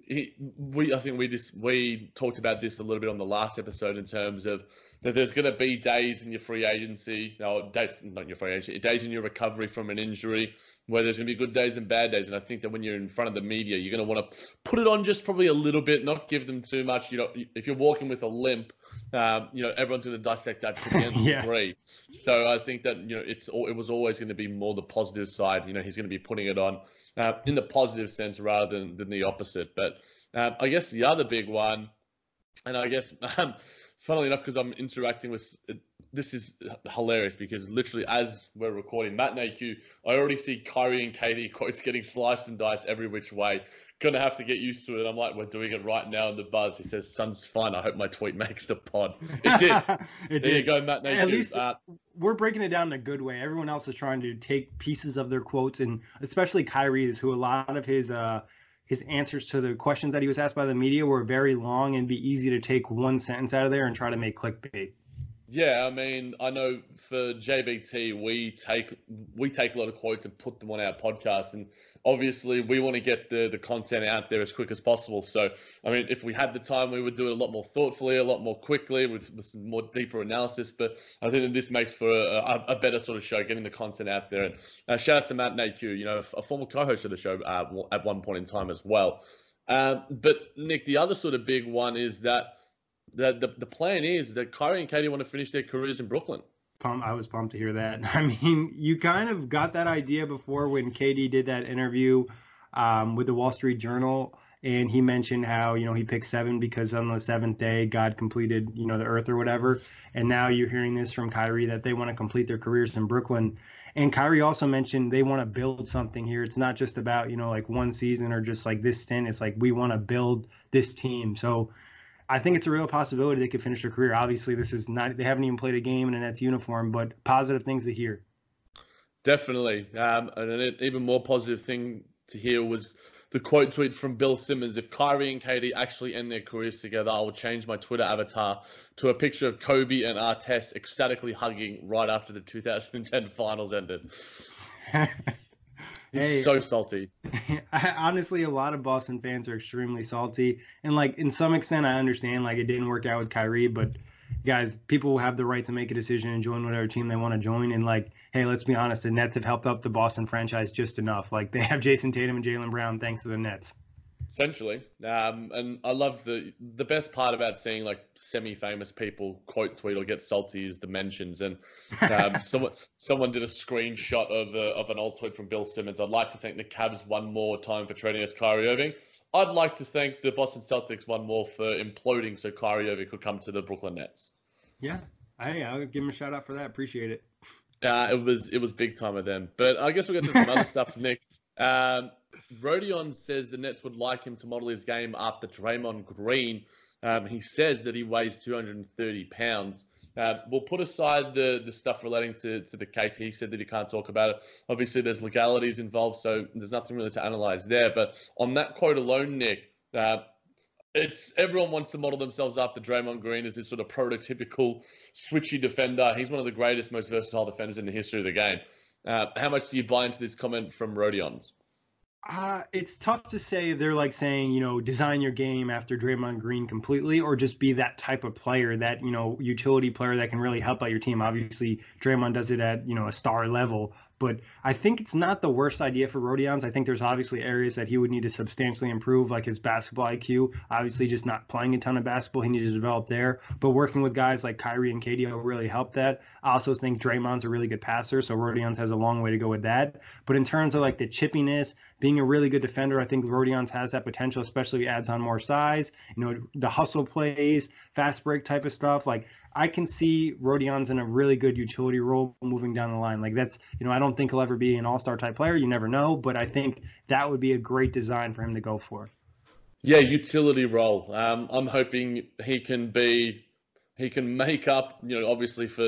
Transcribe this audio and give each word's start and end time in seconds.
he, 0.05 0.33
we 0.57 0.93
I 0.93 0.99
think 0.99 1.17
we 1.17 1.27
just 1.27 1.55
we 1.55 2.11
talked 2.13 2.39
about 2.39 2.61
this 2.61 2.79
a 2.79 2.83
little 2.83 2.99
bit 2.99 3.09
on 3.09 3.17
the 3.17 3.25
last 3.25 3.57
episode 3.57 3.97
in 3.97 4.05
terms 4.05 4.45
of 4.45 4.65
that 5.03 5.13
there's 5.13 5.33
going 5.33 5.45
to 5.45 5.57
be 5.57 5.77
days 5.77 6.23
in 6.23 6.31
your 6.31 6.39
free 6.39 6.65
agency, 6.65 7.35
no 7.39 7.69
days 7.69 8.01
not 8.03 8.27
your 8.27 8.37
free 8.37 8.51
agency, 8.51 8.79
days 8.79 9.03
in 9.03 9.11
your 9.11 9.21
recovery 9.21 9.67
from 9.67 9.89
an 9.89 9.99
injury 9.99 10.55
where 10.87 11.03
there's 11.03 11.17
going 11.17 11.27
to 11.27 11.33
be 11.33 11.37
good 11.37 11.53
days 11.53 11.77
and 11.77 11.87
bad 11.87 12.11
days. 12.11 12.27
And 12.27 12.35
I 12.35 12.39
think 12.39 12.61
that 12.61 12.69
when 12.69 12.83
you're 12.83 12.95
in 12.95 13.07
front 13.07 13.29
of 13.29 13.33
the 13.33 13.41
media, 13.41 13.77
you're 13.77 13.91
going 13.95 14.05
to 14.05 14.11
want 14.11 14.31
to 14.31 14.37
put 14.63 14.79
it 14.79 14.87
on 14.87 15.03
just 15.03 15.23
probably 15.23 15.47
a 15.47 15.53
little 15.53 15.81
bit, 15.81 16.03
not 16.03 16.27
give 16.27 16.45
them 16.47 16.61
too 16.61 16.83
much. 16.83 17.11
You 17.11 17.19
know, 17.19 17.27
if 17.55 17.67
you're 17.67 17.75
walking 17.75 18.09
with 18.09 18.23
a 18.23 18.27
limp, 18.27 18.73
um, 19.13 19.49
you 19.53 19.63
know, 19.63 19.73
everyone's 19.77 20.05
going 20.05 20.17
to 20.17 20.23
dissect 20.23 20.61
that 20.63 20.77
to 20.77 20.89
the 20.89 21.11
yeah. 21.19 21.41
degree. 21.41 21.75
So 22.11 22.47
I 22.47 22.57
think 22.57 22.83
that 22.83 22.97
you 22.97 23.15
know, 23.15 23.23
it's 23.25 23.49
it 23.49 23.75
was 23.75 23.89
always 23.89 24.19
going 24.19 24.29
to 24.29 24.35
be 24.35 24.47
more 24.47 24.73
the 24.73 24.81
positive 24.81 25.29
side. 25.29 25.67
You 25.67 25.73
know, 25.73 25.81
he's 25.81 25.95
going 25.95 26.05
to 26.05 26.09
be 26.09 26.19
putting 26.19 26.47
it 26.47 26.57
on 26.57 26.81
uh, 27.15 27.33
in 27.45 27.55
the 27.55 27.61
positive 27.61 28.09
sense 28.09 28.39
rather 28.39 28.77
than 28.77 28.97
than 28.97 29.09
the 29.09 29.23
opposite. 29.23 29.75
But 29.75 29.97
um, 30.33 30.55
I 30.59 30.67
guess 30.67 30.89
the 30.89 31.05
other 31.05 31.23
big 31.23 31.49
one, 31.49 31.89
and 32.65 32.77
I 32.77 32.87
guess. 32.87 33.13
Um, 33.37 33.55
funnily 34.03 34.27
enough, 34.27 34.39
because 34.39 34.57
I'm 34.57 34.73
interacting 34.73 35.31
with 35.31 35.57
this 36.13 36.33
is 36.35 36.53
hilarious 36.91 37.35
because 37.35 37.69
literally 37.69 38.05
as 38.07 38.47
we're 38.55 38.71
recording 38.71 39.15
Matt 39.15 39.35
NAQ, 39.35 39.77
I 40.05 40.11
already 40.11 40.37
see 40.37 40.59
Kyrie 40.59 41.03
and 41.05 41.13
KD 41.13 41.51
quotes 41.53 41.81
getting 41.81 42.03
sliced 42.03 42.47
and 42.47 42.57
diced 42.57 42.85
every 42.85 43.07
which 43.07 43.33
way. 43.33 43.61
Gonna 43.99 44.19
have 44.19 44.37
to 44.37 44.43
get 44.43 44.57
used 44.57 44.85
to 44.87 44.99
it. 44.99 45.07
I'm 45.07 45.15
like, 45.15 45.35
we're 45.35 45.45
doing 45.45 45.71
it 45.71 45.83
right 45.85 46.07
now 46.07 46.27
in 46.27 46.35
the 46.35 46.43
buzz. 46.43 46.77
He 46.77 46.83
says, 46.83 47.15
"Sun's 47.15 47.45
fine. 47.45 47.73
I 47.73 47.81
hope 47.81 47.95
my 47.95 48.07
tweet 48.07 48.35
makes 48.35 48.65
the 48.65 48.75
pod." 48.75 49.15
It 49.21 49.59
did. 49.59 49.71
it 49.89 49.99
there 50.29 50.39
did. 50.39 50.55
you 50.55 50.63
go, 50.63 50.81
Matt 50.81 51.03
NAQ. 51.03 51.15
At 51.15 51.27
least 51.27 51.55
uh, 51.55 51.75
we're 52.17 52.33
breaking 52.33 52.61
it 52.63 52.69
down 52.69 52.87
in 52.87 52.93
a 52.93 52.97
good 52.97 53.21
way. 53.21 53.39
Everyone 53.39 53.69
else 53.69 53.87
is 53.87 53.95
trying 53.95 54.21
to 54.21 54.35
take 54.35 54.77
pieces 54.77 55.15
of 55.15 55.29
their 55.29 55.41
quotes, 55.41 55.79
and 55.79 56.01
especially 56.21 56.65
Kyrie's, 56.65 57.17
who 57.17 57.33
a 57.33 57.35
lot 57.35 57.77
of 57.77 57.85
his 57.85 58.11
uh, 58.11 58.41
his 58.85 59.01
answers 59.07 59.45
to 59.47 59.61
the 59.61 59.75
questions 59.75 60.13
that 60.13 60.21
he 60.21 60.27
was 60.27 60.37
asked 60.37 60.55
by 60.55 60.65
the 60.65 60.75
media 60.75 61.05
were 61.05 61.23
very 61.23 61.55
long 61.55 61.95
and 61.95 62.07
be 62.07 62.29
easy 62.29 62.49
to 62.49 62.59
take 62.59 62.89
one 62.91 63.19
sentence 63.19 63.53
out 63.53 63.65
of 63.65 63.71
there 63.71 63.85
and 63.85 63.95
try 63.95 64.09
to 64.09 64.17
make 64.17 64.37
clickbait. 64.37 64.91
Yeah, 65.53 65.85
I 65.85 65.91
mean, 65.91 66.33
I 66.39 66.49
know 66.49 66.81
for 66.97 67.35
JBT 67.35 68.19
we 68.19 68.49
take 68.49 68.97
we 69.35 69.51
take 69.51 69.75
a 69.75 69.77
lot 69.77 69.87
of 69.87 69.93
quotes 69.93 70.25
and 70.25 70.35
put 70.39 70.59
them 70.59 70.71
on 70.71 70.79
our 70.79 70.93
podcast, 70.93 71.53
and 71.53 71.67
obviously 72.05 72.61
we 72.61 72.79
want 72.79 72.95
to 72.95 72.99
get 72.99 73.29
the 73.29 73.49
the 73.49 73.59
content 73.59 74.03
out 74.03 74.31
there 74.31 74.41
as 74.41 74.51
quick 74.51 74.71
as 74.71 74.79
possible. 74.79 75.21
So, 75.21 75.51
I 75.85 75.91
mean, 75.91 76.07
if 76.09 76.23
we 76.23 76.33
had 76.33 76.53
the 76.53 76.59
time, 76.59 76.89
we 76.89 77.03
would 77.03 77.15
do 77.15 77.27
it 77.27 77.33
a 77.33 77.35
lot 77.35 77.51
more 77.51 77.63
thoughtfully, 77.63 78.17
a 78.17 78.23
lot 78.23 78.41
more 78.41 78.59
quickly, 78.59 79.05
with, 79.05 79.29
with 79.29 79.45
some 79.45 79.69
more 79.69 79.83
deeper 79.93 80.23
analysis. 80.23 80.71
But 80.71 80.97
I 81.21 81.29
think 81.29 81.43
that 81.43 81.53
this 81.53 81.69
makes 81.69 81.93
for 81.93 82.09
a, 82.09 82.65
a, 82.69 82.75
better 82.75 82.99
sort 82.99 83.19
of 83.19 83.23
show, 83.23 83.43
getting 83.43 83.61
the 83.61 83.69
content 83.69 84.09
out 84.09 84.31
there. 84.31 84.45
And 84.45 84.55
uh, 84.87 84.97
shout 84.97 85.17
out 85.21 85.27
to 85.27 85.35
Matt 85.35 85.55
NAQ, 85.55 85.83
you 85.83 86.05
know, 86.05 86.23
a 86.35 86.41
former 86.41 86.65
co-host 86.65 87.05
of 87.05 87.11
the 87.11 87.17
show 87.17 87.39
uh, 87.43 87.65
at 87.91 88.03
one 88.03 88.21
point 88.21 88.39
in 88.39 88.45
time 88.45 88.71
as 88.71 88.83
well. 88.83 89.21
Um, 89.67 90.05
but 90.09 90.37
Nick, 90.57 90.85
the 90.85 90.97
other 90.97 91.13
sort 91.13 91.35
of 91.35 91.45
big 91.45 91.67
one 91.67 91.95
is 91.95 92.21
that 92.21 92.62
the, 93.13 93.33
the, 93.33 93.53
the 93.57 93.65
plan 93.65 94.03
is 94.03 94.33
that 94.35 94.51
Kyrie 94.51 94.81
and 94.81 94.89
KD 94.89 95.09
want 95.09 95.21
to 95.21 95.29
finish 95.29 95.51
their 95.51 95.63
careers 95.63 95.99
in 95.99 96.07
Brooklyn. 96.07 96.41
I 96.85 97.13
was 97.13 97.27
pumped 97.27 97.53
to 97.53 97.57
hear 97.57 97.73
that. 97.73 98.01
I 98.15 98.21
mean, 98.21 98.73
you 98.75 98.99
kind 98.99 99.29
of 99.29 99.49
got 99.49 99.73
that 99.73 99.87
idea 99.87 100.27
before 100.27 100.67
when 100.67 100.91
KD 100.91 101.31
did 101.31 101.45
that 101.45 101.65
interview 101.65 102.25
um, 102.73 103.15
with 103.15 103.27
the 103.27 103.33
Wall 103.33 103.51
Street 103.51 103.77
Journal, 103.77 104.37
and 104.63 104.89
he 104.89 105.01
mentioned 105.01 105.45
how 105.45 105.75
you 105.75 105.85
know 105.85 105.93
he 105.93 106.03
picked 106.03 106.25
seven 106.25 106.59
because 106.59 106.93
on 106.93 107.13
the 107.13 107.19
seventh 107.19 107.57
day 107.57 107.85
God 107.85 108.17
completed 108.17 108.69
you 108.75 108.87
know 108.87 108.97
the 108.97 109.05
earth 109.05 109.29
or 109.29 109.37
whatever. 109.37 109.81
And 110.13 110.29
now 110.29 110.47
you're 110.47 110.69
hearing 110.69 110.95
this 110.95 111.11
from 111.11 111.29
Kyrie 111.29 111.67
that 111.67 111.83
they 111.83 111.93
want 111.93 112.09
to 112.09 112.15
complete 112.15 112.47
their 112.47 112.57
careers 112.57 112.95
in 112.95 113.05
Brooklyn. 113.05 113.57
And 113.95 114.11
Kyrie 114.11 114.41
also 114.41 114.65
mentioned 114.65 115.11
they 115.11 115.21
want 115.21 115.41
to 115.41 115.45
build 115.45 115.87
something 115.87 116.25
here. 116.25 116.43
It's 116.43 116.57
not 116.57 116.75
just 116.75 116.97
about 116.97 117.29
you 117.29 117.37
know 117.37 117.49
like 117.49 117.69
one 117.69 117.93
season 117.93 118.31
or 118.31 118.41
just 118.41 118.65
like 118.65 118.81
this 118.81 119.01
stint. 119.01 119.27
It's 119.27 119.41
like 119.41 119.55
we 119.57 119.71
want 119.71 119.91
to 119.91 119.97
build 119.97 120.47
this 120.71 120.93
team. 120.93 121.35
So 121.35 121.71
I 122.29 122.39
think 122.39 122.57
it's 122.57 122.67
a 122.67 122.71
real 122.71 122.87
possibility 122.87 123.41
they 123.41 123.47
could 123.47 123.63
finish 123.63 123.81
their 123.81 123.91
career. 123.91 124.13
Obviously, 124.13 124.55
this 124.55 124.73
is 124.73 124.87
not 124.89 125.17
they 125.17 125.23
haven't 125.23 125.43
even 125.43 125.57
played 125.57 125.75
a 125.75 125.81
game 125.81 126.07
in 126.07 126.13
a 126.13 126.19
Nets 126.19 126.41
uniform, 126.41 126.91
but 126.91 127.23
positive 127.23 127.63
things 127.63 127.85
to 127.85 127.93
hear. 127.93 128.23
Definitely, 129.23 129.87
um, 129.97 130.29
and 130.35 130.51
an 130.51 130.75
even 130.79 131.05
more 131.05 131.21
positive 131.21 131.61
thing 131.61 132.03
to 132.27 132.37
hear 132.37 132.63
was 132.63 132.95
the 133.31 133.39
quote 133.39 133.71
tweet 133.71 133.93
from 133.93 134.15
Bill 134.15 134.37
Simmons: 134.37 134.77
"If 134.77 134.89
Kyrie 134.89 135.31
and 135.31 135.41
KD 135.41 135.71
actually 135.75 136.13
end 136.15 136.31
their 136.31 136.41
careers 136.41 136.81
together, 136.81 137.11
I 137.11 137.19
will 137.19 137.31
change 137.31 137.67
my 137.67 137.77
Twitter 137.77 138.03
avatar 138.03 138.61
to 138.97 139.09
a 139.09 139.13
picture 139.13 139.47
of 139.47 139.59
Kobe 139.59 140.03
and 140.03 140.17
Artest 140.17 140.75
ecstatically 140.75 141.33
hugging 141.33 141.87
right 141.87 142.09
after 142.09 142.33
the 142.33 142.41
2010 142.41 143.27
Finals 143.27 143.73
ended." 143.73 144.11
He's 146.13 146.25
hey, 146.25 146.41
so 146.43 146.59
salty. 146.59 147.09
honestly, 147.73 148.43
a 148.43 148.49
lot 148.49 148.75
of 148.75 148.83
Boston 148.83 149.19
fans 149.19 149.47
are 149.49 149.55
extremely 149.55 150.03
salty, 150.03 150.59
and 150.83 150.95
like 150.95 151.17
in 151.17 151.31
some 151.31 151.55
extent, 151.55 151.87
I 151.87 151.95
understand 151.95 152.43
like 152.43 152.59
it 152.59 152.65
didn't 152.65 152.87
work 152.87 153.07
out 153.07 153.17
with 153.17 153.31
Kyrie, 153.31 153.67
but 153.67 153.93
guys, 154.45 154.77
people 154.87 155.17
have 155.17 155.37
the 155.37 155.45
right 155.45 155.65
to 155.65 155.71
make 155.71 155.89
a 155.89 155.93
decision 155.95 156.29
and 156.29 156.43
join 156.43 156.65
whatever 156.65 156.87
team 156.87 157.07
they 157.07 157.15
want 157.15 157.33
to 157.33 157.39
join. 157.39 157.71
And 157.71 157.83
like, 157.83 158.11
hey, 158.31 158.45
let's 158.45 158.63
be 158.63 158.75
honest, 158.75 159.03
the 159.03 159.11
Nets 159.11 159.33
have 159.35 159.43
helped 159.43 159.65
up 159.65 159.81
the 159.81 159.89
Boston 159.89 160.27
franchise 160.27 160.71
just 160.71 160.99
enough. 160.99 161.31
Like 161.31 161.51
they 161.51 161.61
have 161.61 161.79
Jayson 161.81 162.11
Tatum 162.11 162.37
and 162.37 162.45
Jaylen 162.45 162.69
Brown 162.71 162.99
thanks 162.99 163.23
to 163.23 163.29
the 163.29 163.37
Nets. 163.37 163.73
Essentially, 164.33 164.81
um, 165.05 165.51
and 165.53 165.77
I 165.83 165.91
love 165.91 166.23
the 166.23 166.53
the 166.59 166.85
best 166.85 167.11
part 167.11 167.35
about 167.35 167.59
seeing 167.59 167.83
like 167.83 168.03
semi-famous 168.15 168.91
people 168.91 169.43
quote 169.45 169.77
tweet 169.77 169.95
or 169.95 170.05
get 170.05 170.23
salty 170.23 170.65
is 170.65 170.79
the 170.79 170.87
mentions. 170.87 171.41
And 171.41 171.57
um, 172.01 172.41
someone 172.41 172.71
someone 172.97 173.31
did 173.31 173.43
a 173.43 173.47
screenshot 173.47 174.31
of 174.31 174.55
a, 174.55 174.71
of 174.71 174.89
an 174.89 174.97
old 174.97 175.19
tweet 175.19 175.35
from 175.35 175.49
Bill 175.49 175.65
Simmons. 175.65 176.01
I'd 176.01 176.09
like 176.09 176.31
to 176.31 176.39
thank 176.39 176.57
the 176.57 176.63
Cavs 176.63 177.05
one 177.05 177.31
more 177.31 177.61
time 177.61 177.85
for 177.85 177.93
trading 177.93 178.23
us 178.23 178.33
Kyrie 178.33 178.67
Irving. 178.67 178.93
I'd 179.35 179.49
like 179.49 179.75
to 179.75 179.85
thank 179.85 180.23
the 180.23 180.31
Boston 180.31 180.63
Celtics 180.63 181.07
one 181.07 181.27
more 181.27 181.45
for 181.45 181.65
imploding 181.65 182.39
so 182.39 182.49
Kyrie 182.49 182.89
Irving 182.89 183.09
could 183.09 183.21
come 183.21 183.37
to 183.41 183.51
the 183.51 183.61
Brooklyn 183.61 183.93
Nets. 183.93 184.31
Yeah, 184.81 184.99
hey, 185.39 185.61
I'll 185.61 185.85
give 185.85 186.01
him 186.01 186.09
a 186.09 186.11
shout 186.11 186.33
out 186.33 186.47
for 186.47 186.55
that. 186.55 186.65
Appreciate 186.65 187.11
it. 187.11 187.23
Uh, 187.83 188.07
it 188.09 188.23
was 188.23 188.49
it 188.49 188.57
was 188.57 188.73
big 188.73 188.97
time 188.97 189.15
of 189.15 189.25
them. 189.25 189.49
But 189.57 189.77
I 189.77 189.91
guess 189.91 190.09
we'll 190.09 190.19
get 190.19 190.33
to 190.33 190.39
some 190.39 190.49
other 190.49 190.63
stuff, 190.63 190.97
Nick. 190.97 191.21
Um, 191.55 192.09
Rodion 192.61 193.13
says 193.13 193.49
the 193.49 193.57
Nets 193.57 193.83
would 193.83 193.95
like 193.95 194.23
him 194.23 194.35
to 194.37 194.47
model 194.47 194.69
his 194.69 194.85
game 194.85 195.15
after 195.17 195.47
Draymond 195.47 196.05
Green. 196.05 196.65
Um, 197.01 197.25
he 197.25 197.41
says 197.41 197.83
that 197.83 197.95
he 197.95 198.03
weighs 198.03 198.37
230 198.39 199.25
pounds. 199.25 199.85
Uh, 200.15 200.35
we'll 200.49 200.61
put 200.61 200.79
aside 200.79 201.35
the, 201.35 201.61
the 201.65 201.73
stuff 201.73 202.03
relating 202.03 202.35
to, 202.35 202.61
to 202.61 202.77
the 202.77 202.85
case. 202.85 203.15
He 203.15 203.31
said 203.31 203.51
that 203.51 203.59
he 203.59 203.65
can't 203.65 203.89
talk 203.89 204.09
about 204.09 204.29
it. 204.29 204.35
Obviously, 204.69 205.01
there's 205.01 205.21
legalities 205.21 205.79
involved, 205.79 206.19
so 206.19 206.45
there's 206.55 206.71
nothing 206.71 206.95
really 206.95 207.09
to 207.11 207.25
analyze 207.25 207.65
there. 207.65 207.91
But 207.93 208.13
on 208.37 208.53
that 208.53 208.75
quote 208.75 208.97
alone, 208.97 209.37
Nick, 209.37 209.71
uh, 209.93 210.17
it's 210.95 211.33
everyone 211.35 211.71
wants 211.71 211.91
to 211.91 211.97
model 211.97 212.19
themselves 212.19 212.57
after 212.57 212.79
Draymond 212.79 213.21
Green 213.21 213.45
as 213.45 213.55
this 213.55 213.67
sort 213.67 213.81
of 213.81 213.87
prototypical 213.87 214.81
switchy 215.13 215.59
defender. 215.59 216.13
He's 216.15 216.29
one 216.29 216.39
of 216.39 216.45
the 216.45 216.51
greatest, 216.51 216.91
most 216.91 217.09
versatile 217.09 217.45
defenders 217.45 217.79
in 217.79 217.85
the 217.85 217.91
history 217.91 218.19
of 218.19 218.25
the 218.25 218.31
game. 218.31 218.59
Uh, 219.05 219.25
how 219.35 219.49
much 219.49 219.69
do 219.69 219.77
you 219.77 219.83
buy 219.83 220.05
into 220.05 220.19
this 220.19 220.35
comment 220.35 220.73
from 220.73 220.95
Rodion's? 220.95 221.51
Uh, 222.27 222.63
it's 222.71 222.95
tough 222.95 223.23
to 223.27 223.37
say 223.37 223.73
they're 223.73 223.93
like 223.93 224.13
saying, 224.13 224.51
you 224.53 224.61
know, 224.61 224.79
design 224.79 225.19
your 225.19 225.31
game 225.31 225.69
after 225.69 225.97
Draymond 225.97 226.39
Green 226.39 226.67
completely, 226.67 227.19
or 227.19 227.35
just 227.35 227.59
be 227.59 227.73
that 227.73 227.97
type 227.97 228.23
of 228.23 228.33
player, 228.33 228.77
that, 228.77 229.03
you 229.03 229.11
know, 229.11 229.37
utility 229.41 229.89
player 229.89 230.15
that 230.15 230.29
can 230.29 230.39
really 230.39 230.61
help 230.61 230.81
out 230.81 230.89
your 230.89 230.99
team. 230.99 231.21
Obviously, 231.21 231.81
Draymond 232.01 232.33
does 232.33 232.49
it 232.49 232.61
at, 232.61 232.87
you 232.87 232.95
know, 232.95 233.07
a 233.07 233.11
star 233.11 233.49
level, 233.49 233.93
but 234.19 234.39
I 234.63 234.73
think 234.73 235.01
it's 235.01 235.15
not 235.15 235.41
the 235.41 235.49
worst 235.49 235.81
idea 235.81 236.07
for 236.07 236.19
Rodions. 236.19 236.63
I 236.63 236.71
think 236.71 236.85
there's 236.85 237.01
obviously 237.01 237.41
areas 237.41 237.75
that 237.75 237.87
he 237.87 237.97
would 237.97 238.11
need 238.11 238.23
to 238.23 238.29
substantially 238.29 238.89
improve, 238.89 239.31
like 239.31 239.45
his 239.45 239.59
basketball 239.59 240.07
IQ. 240.07 240.53
Obviously, 240.69 241.07
just 241.07 241.25
not 241.25 241.47
playing 241.47 241.75
a 241.75 241.77
ton 241.77 241.97
of 241.97 242.03
basketball, 242.03 242.43
he 242.43 242.49
needs 242.49 242.65
to 242.65 242.71
develop 242.71 243.07
there. 243.07 243.41
But 243.59 243.71
working 243.71 244.01
with 244.01 244.13
guys 244.13 244.43
like 244.43 244.57
Kyrie 244.57 244.91
and 244.91 245.03
KD 245.03 245.29
will 245.29 245.39
really 245.39 245.67
help 245.67 245.93
that. 245.93 246.21
I 246.41 246.53
also 246.53 246.75
think 246.75 247.01
Draymond's 247.01 247.45
a 247.45 247.49
really 247.49 247.67
good 247.67 247.81
passer, 247.81 248.21
so 248.21 248.35
Rodions 248.35 248.77
has 248.77 248.91
a 248.91 248.95
long 248.95 249.21
way 249.21 249.31
to 249.31 249.37
go 249.37 249.47
with 249.47 249.63
that. 249.63 250.01
But 250.25 250.35
in 250.35 250.45
terms 250.45 250.75
of 250.75 250.81
like 250.81 250.97
the 250.97 251.07
chippiness, 251.07 251.73
being 251.99 252.19
a 252.19 252.23
really 252.23 252.49
good 252.49 252.61
defender, 252.61 252.99
I 252.99 253.05
think 253.05 253.25
Rodions 253.25 253.69
has 253.71 253.91
that 253.91 254.03
potential, 254.03 254.41
especially 254.41 254.79
if 254.79 254.83
he 254.83 254.89
adds 254.89 255.09
on 255.09 255.21
more 255.21 255.39
size. 255.39 255.91
You 256.15 256.25
know, 256.25 256.41
the 256.53 256.69
hustle 256.69 257.05
plays, 257.05 257.69
fast 257.95 258.23
break 258.23 258.45
type 258.45 258.65
of 258.65 258.73
stuff. 258.73 259.05
Like 259.05 259.27
I 259.55 259.67
can 259.67 259.85
see 259.85 260.33
Rodions 260.41 260.89
in 260.89 260.99
a 260.99 261.05
really 261.05 261.35
good 261.35 261.57
utility 261.57 261.99
role 261.99 262.35
moving 262.41 262.73
down 262.73 262.91
the 262.91 262.97
line. 262.97 263.21
Like 263.21 263.35
that's, 263.35 263.59
you 263.79 263.85
know, 263.85 263.91
I 263.91 263.99
don't 263.99 264.17
think 264.17 264.31
he'll 264.31 264.41
ever 264.41 264.57
be 264.57 264.75
an 264.75 264.85
all-star 264.85 265.17
type 265.17 265.35
player. 265.35 265.55
You 265.55 265.67
never 265.67 265.87
know, 265.87 266.15
but 266.15 266.35
I 266.35 266.45
think 266.45 266.81
that 267.07 267.29
would 267.29 267.39
be 267.39 267.53
a 267.53 267.57
great 267.57 267.93
design 267.93 268.33
for 268.33 268.41
him 268.41 268.55
to 268.55 268.61
go 268.61 268.77
for. 268.77 269.11
Yeah, 269.83 269.99
utility 269.99 270.65
role. 270.65 271.13
Um, 271.13 271.49
I'm 271.51 271.67
hoping 271.67 272.27
he 272.43 272.61
can 272.61 272.91
be, 272.91 273.45
he 273.95 274.09
can 274.09 274.37
make 274.37 274.67
up, 274.67 274.99
you 275.03 275.19
know, 275.19 275.29
obviously 275.29 275.67
for 275.67 275.83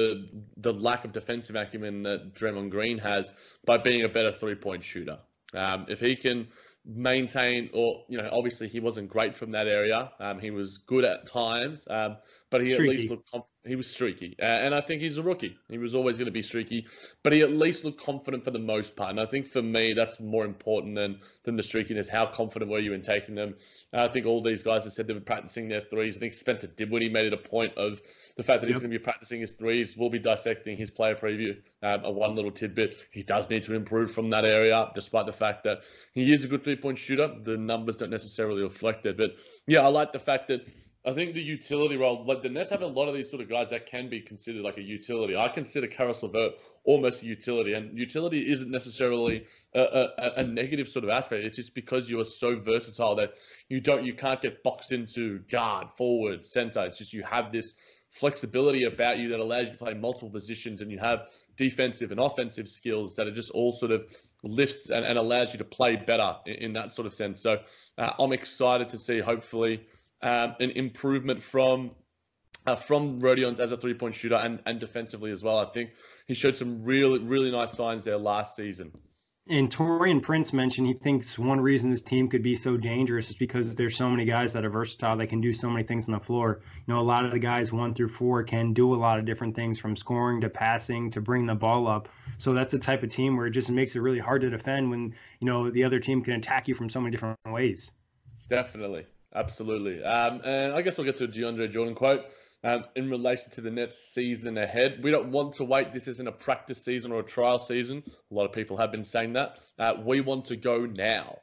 the 0.57 0.73
lack 0.73 1.05
of 1.05 1.13
defensive 1.13 1.55
acumen 1.55 2.03
that 2.03 2.35
Draymond 2.35 2.69
Green 2.69 2.97
has 2.99 3.31
by 3.65 3.77
being 3.77 4.03
a 4.03 4.09
better 4.09 4.31
three-point 4.31 4.83
shooter. 4.83 5.19
Um, 5.53 5.85
if 5.87 6.01
he 6.01 6.17
can 6.17 6.49
maintain, 6.85 7.69
or 7.73 8.03
you 8.07 8.17
know, 8.17 8.29
obviously 8.31 8.67
he 8.67 8.79
wasn't 8.79 9.09
great 9.09 9.35
from 9.35 9.51
that 9.51 9.67
area. 9.67 10.11
Um, 10.19 10.39
he 10.39 10.51
was 10.51 10.77
good 10.77 11.05
at 11.05 11.25
times, 11.25 11.87
um, 11.89 12.17
but 12.55 12.65
he 12.65 12.73
Streaky. 12.73 12.89
at 12.93 12.97
least 12.99 13.09
looked 13.09 13.31
confident 13.31 13.55
he 13.65 13.75
was 13.75 13.87
streaky, 13.87 14.35
uh, 14.39 14.45
and 14.45 14.75
I 14.75 14.81
think 14.81 15.01
he's 15.01 15.17
a 15.17 15.23
rookie. 15.23 15.57
He 15.69 15.77
was 15.77 15.95
always 15.95 16.17
going 16.17 16.27
to 16.27 16.31
be 16.31 16.41
streaky, 16.41 16.87
but 17.23 17.33
he 17.33 17.41
at 17.41 17.51
least 17.51 17.83
looked 17.83 18.01
confident 18.01 18.45
for 18.45 18.51
the 18.51 18.59
most 18.59 18.95
part. 18.95 19.09
And 19.09 19.19
I 19.19 19.25
think 19.25 19.47
for 19.47 19.61
me, 19.61 19.93
that's 19.93 20.19
more 20.19 20.45
important 20.45 20.95
than 20.95 21.19
than 21.43 21.57
the 21.57 21.63
streakiness. 21.63 22.07
How 22.07 22.27
confident 22.27 22.71
were 22.71 22.79
you 22.79 22.93
in 22.93 23.01
taking 23.01 23.35
them? 23.35 23.55
Uh, 23.91 24.03
I 24.03 24.07
think 24.07 24.25
all 24.25 24.41
these 24.41 24.63
guys 24.63 24.83
have 24.83 24.93
said 24.93 25.07
they 25.07 25.13
were 25.13 25.19
practicing 25.19 25.67
their 25.67 25.81
threes. 25.81 26.15
I 26.15 26.19
think 26.19 26.33
Spencer 26.33 26.67
did 26.67 26.91
when 26.91 27.01
he 27.01 27.09
made 27.09 27.25
it 27.25 27.33
a 27.33 27.37
point 27.37 27.77
of 27.77 27.99
the 28.37 28.43
fact 28.43 28.61
that 28.61 28.67
yep. 28.67 28.75
he's 28.75 28.81
going 28.81 28.91
to 28.91 28.99
be 28.99 29.03
practicing 29.03 29.41
his 29.41 29.53
threes. 29.53 29.97
We'll 29.97 30.09
be 30.09 30.19
dissecting 30.19 30.77
his 30.77 30.91
player 30.91 31.15
preview. 31.15 31.57
Um, 31.81 32.05
a 32.05 32.11
one 32.11 32.35
little 32.35 32.51
tidbit: 32.51 32.95
he 33.11 33.23
does 33.23 33.49
need 33.49 33.63
to 33.65 33.73
improve 33.73 34.11
from 34.11 34.29
that 34.29 34.45
area, 34.45 34.91
despite 34.93 35.25
the 35.25 35.33
fact 35.33 35.63
that 35.63 35.79
he 36.13 36.31
is 36.31 36.43
a 36.43 36.47
good 36.47 36.63
three 36.63 36.77
point 36.77 36.99
shooter. 36.99 37.33
The 37.43 37.57
numbers 37.57 37.97
don't 37.97 38.11
necessarily 38.11 38.61
reflect 38.61 39.05
it, 39.07 39.17
but 39.17 39.31
yeah, 39.65 39.81
I 39.81 39.87
like 39.87 40.13
the 40.13 40.19
fact 40.19 40.49
that 40.49 40.61
I 41.05 41.13
think 41.13 41.35
the 41.35 41.41
utility 41.41 41.97
role, 41.97 42.25
like 42.25 42.41
the 42.41 42.49
Nets 42.49 42.71
have 42.71 42.81
a 42.81 42.87
lot 42.87 43.07
of 43.07 43.13
these 43.13 43.29
sort 43.29 43.41
of 43.41 43.49
guys 43.49 43.69
that 43.69 43.85
can 43.85 44.09
be 44.09 44.21
considered 44.21 44.63
like 44.63 44.77
a 44.77 44.81
utility. 44.81 45.37
I 45.37 45.49
consider 45.49 45.85
Caris 45.85 46.23
LeVert 46.23 46.53
almost 46.83 47.21
a 47.21 47.27
utility, 47.27 47.73
and 47.73 47.97
utility 47.97 48.51
isn't 48.51 48.71
necessarily 48.71 49.45
a, 49.75 49.81
a, 49.81 50.31
a, 50.37 50.43
negative 50.43 50.87
sort 50.87 51.03
of 51.03 51.11
aspect. 51.11 51.45
It's 51.45 51.55
just 51.55 51.75
because 51.75 52.09
you 52.09 52.19
are 52.21 52.25
so 52.25 52.59
versatile 52.59 53.15
that 53.17 53.33
you 53.69 53.81
don't, 53.81 54.03
you 54.03 54.15
can't 54.15 54.41
get 54.41 54.63
boxed 54.63 54.91
into 54.91 55.39
guard, 55.51 55.87
forward, 55.95 56.45
center. 56.45 56.85
It's 56.85 56.97
just 56.97 57.13
you 57.13 57.23
have 57.23 57.51
this 57.51 57.75
flexibility 58.09 58.83
about 58.83 59.19
you 59.19 59.29
that 59.29 59.39
allows 59.39 59.67
you 59.67 59.73
to 59.73 59.77
play 59.77 59.93
multiple 59.93 60.29
positions, 60.31 60.81
and 60.81 60.91
you 60.91 60.97
have 60.97 61.27
defensive 61.55 62.09
and 62.11 62.19
offensive 62.19 62.67
skills 62.67 63.15
that 63.17 63.27
are 63.27 63.33
just 63.33 63.51
all 63.51 63.73
sort 63.73 63.91
of 63.91 64.11
lifts 64.41 64.89
and, 64.89 65.05
and 65.05 65.19
allows 65.19 65.53
you 65.53 65.59
to 65.59 65.65
play 65.65 65.95
better 65.95 66.35
in, 66.47 66.55
in 66.55 66.73
that 66.73 66.91
sort 66.91 67.05
of 67.05 67.13
sense. 67.13 67.41
So 67.41 67.59
uh, 67.97 68.11
I'm 68.17 68.33
excited 68.33 68.89
to 68.89 68.97
see, 68.97 69.19
hopefully 69.19 69.81
um, 70.21 70.55
an 70.59 70.71
improvement 70.71 71.41
from 71.41 71.91
uh, 72.65 72.75
from 72.75 73.19
Rodions 73.19 73.59
as 73.59 73.71
a 73.71 73.77
three 73.77 73.93
point 73.93 74.15
shooter 74.15 74.35
and, 74.35 74.59
and 74.65 74.79
defensively 74.79 75.31
as 75.31 75.43
well. 75.43 75.59
I 75.59 75.65
think 75.65 75.91
he 76.27 76.33
showed 76.33 76.55
some 76.55 76.83
really, 76.83 77.19
really 77.19 77.51
nice 77.51 77.73
signs 77.73 78.03
there 78.03 78.17
last 78.17 78.55
season. 78.55 78.91
And 79.47 79.71
Taurean 79.71 80.23
Prince 80.23 80.53
mentioned 80.53 80.87
he 80.87 80.93
thinks 80.93 81.37
one 81.37 81.61
reason 81.61 81.91
this 81.91 82.01
team 82.01 82.29
could 82.29 82.41
be 82.41 82.55
so 82.55 82.77
dangerous 82.77 83.29
is 83.29 83.35
because 83.35 83.75
there's 83.75 83.95
so 83.95 84.09
many 84.09 84.25
guys 84.25 84.53
that 84.53 84.65
are 84.65 84.71
versatile 84.71 85.15
They 85.15 85.27
can 85.27 85.39
do 85.39 85.53
so 85.53 85.69
many 85.69 85.83
things 85.83 86.09
on 86.09 86.13
the 86.13 86.19
floor. 86.19 86.61
You 86.87 86.93
know, 86.95 86.99
a 86.99 87.03
lot 87.03 87.25
of 87.25 87.31
the 87.31 87.37
guys 87.37 87.71
one 87.71 87.93
through 87.93 88.07
four 88.07 88.43
can 88.43 88.73
do 88.73 88.91
a 88.91 88.97
lot 88.97 89.19
of 89.19 89.25
different 89.25 89.55
things 89.55 89.77
from 89.77 89.95
scoring 89.95 90.41
to 90.41 90.49
passing 90.49 91.11
to 91.11 91.21
bring 91.21 91.45
the 91.45 91.53
ball 91.53 91.85
up. 91.85 92.09
So 92.39 92.53
that's 92.53 92.71
the 92.71 92.79
type 92.79 93.03
of 93.03 93.09
team 93.09 93.37
where 93.37 93.45
it 93.45 93.51
just 93.51 93.69
makes 93.69 93.95
it 93.95 93.99
really 93.99 94.17
hard 94.17 94.41
to 94.41 94.49
defend 94.49 94.89
when, 94.89 95.13
you 95.39 95.45
know, 95.45 95.69
the 95.69 95.83
other 95.83 95.99
team 95.99 96.23
can 96.23 96.33
attack 96.33 96.67
you 96.67 96.73
from 96.73 96.89
so 96.89 96.99
many 96.99 97.11
different 97.11 97.37
ways. 97.45 97.91
Definitely. 98.49 99.05
Absolutely. 99.35 100.03
Um, 100.03 100.41
and 100.45 100.73
I 100.73 100.81
guess 100.81 100.97
we'll 100.97 101.05
get 101.05 101.17
to 101.17 101.25
a 101.25 101.27
DeAndre 101.27 101.69
Jordan 101.69 101.93
quote. 101.95 102.21
Um, 102.63 102.83
in 102.95 103.11
relation 103.11 103.51
to 103.51 103.61
the 103.61 103.69
Nets 103.69 103.95
season 103.95 104.57
ahead. 104.57 105.03
We 105.03 105.11
don't 105.11 105.29
want 105.29 105.53
to 105.55 105.63
wait. 105.63 105.93
This 105.93 106.07
isn't 106.07 106.27
a 106.27 106.31
practice 106.31 106.83
season 106.83 107.11
or 107.11 107.19
a 107.19 107.23
trial 107.23 107.59
season. 107.59 108.01
A 108.07 108.33
lot 108.33 108.45
of 108.45 108.53
people 108.53 108.77
have 108.77 108.91
been 108.91 109.03
saying 109.03 109.33
that. 109.33 109.59
Uh, 109.77 109.93
we 110.03 110.21
want 110.21 110.45
to 110.45 110.55
go 110.55 110.87
now. 110.87 111.37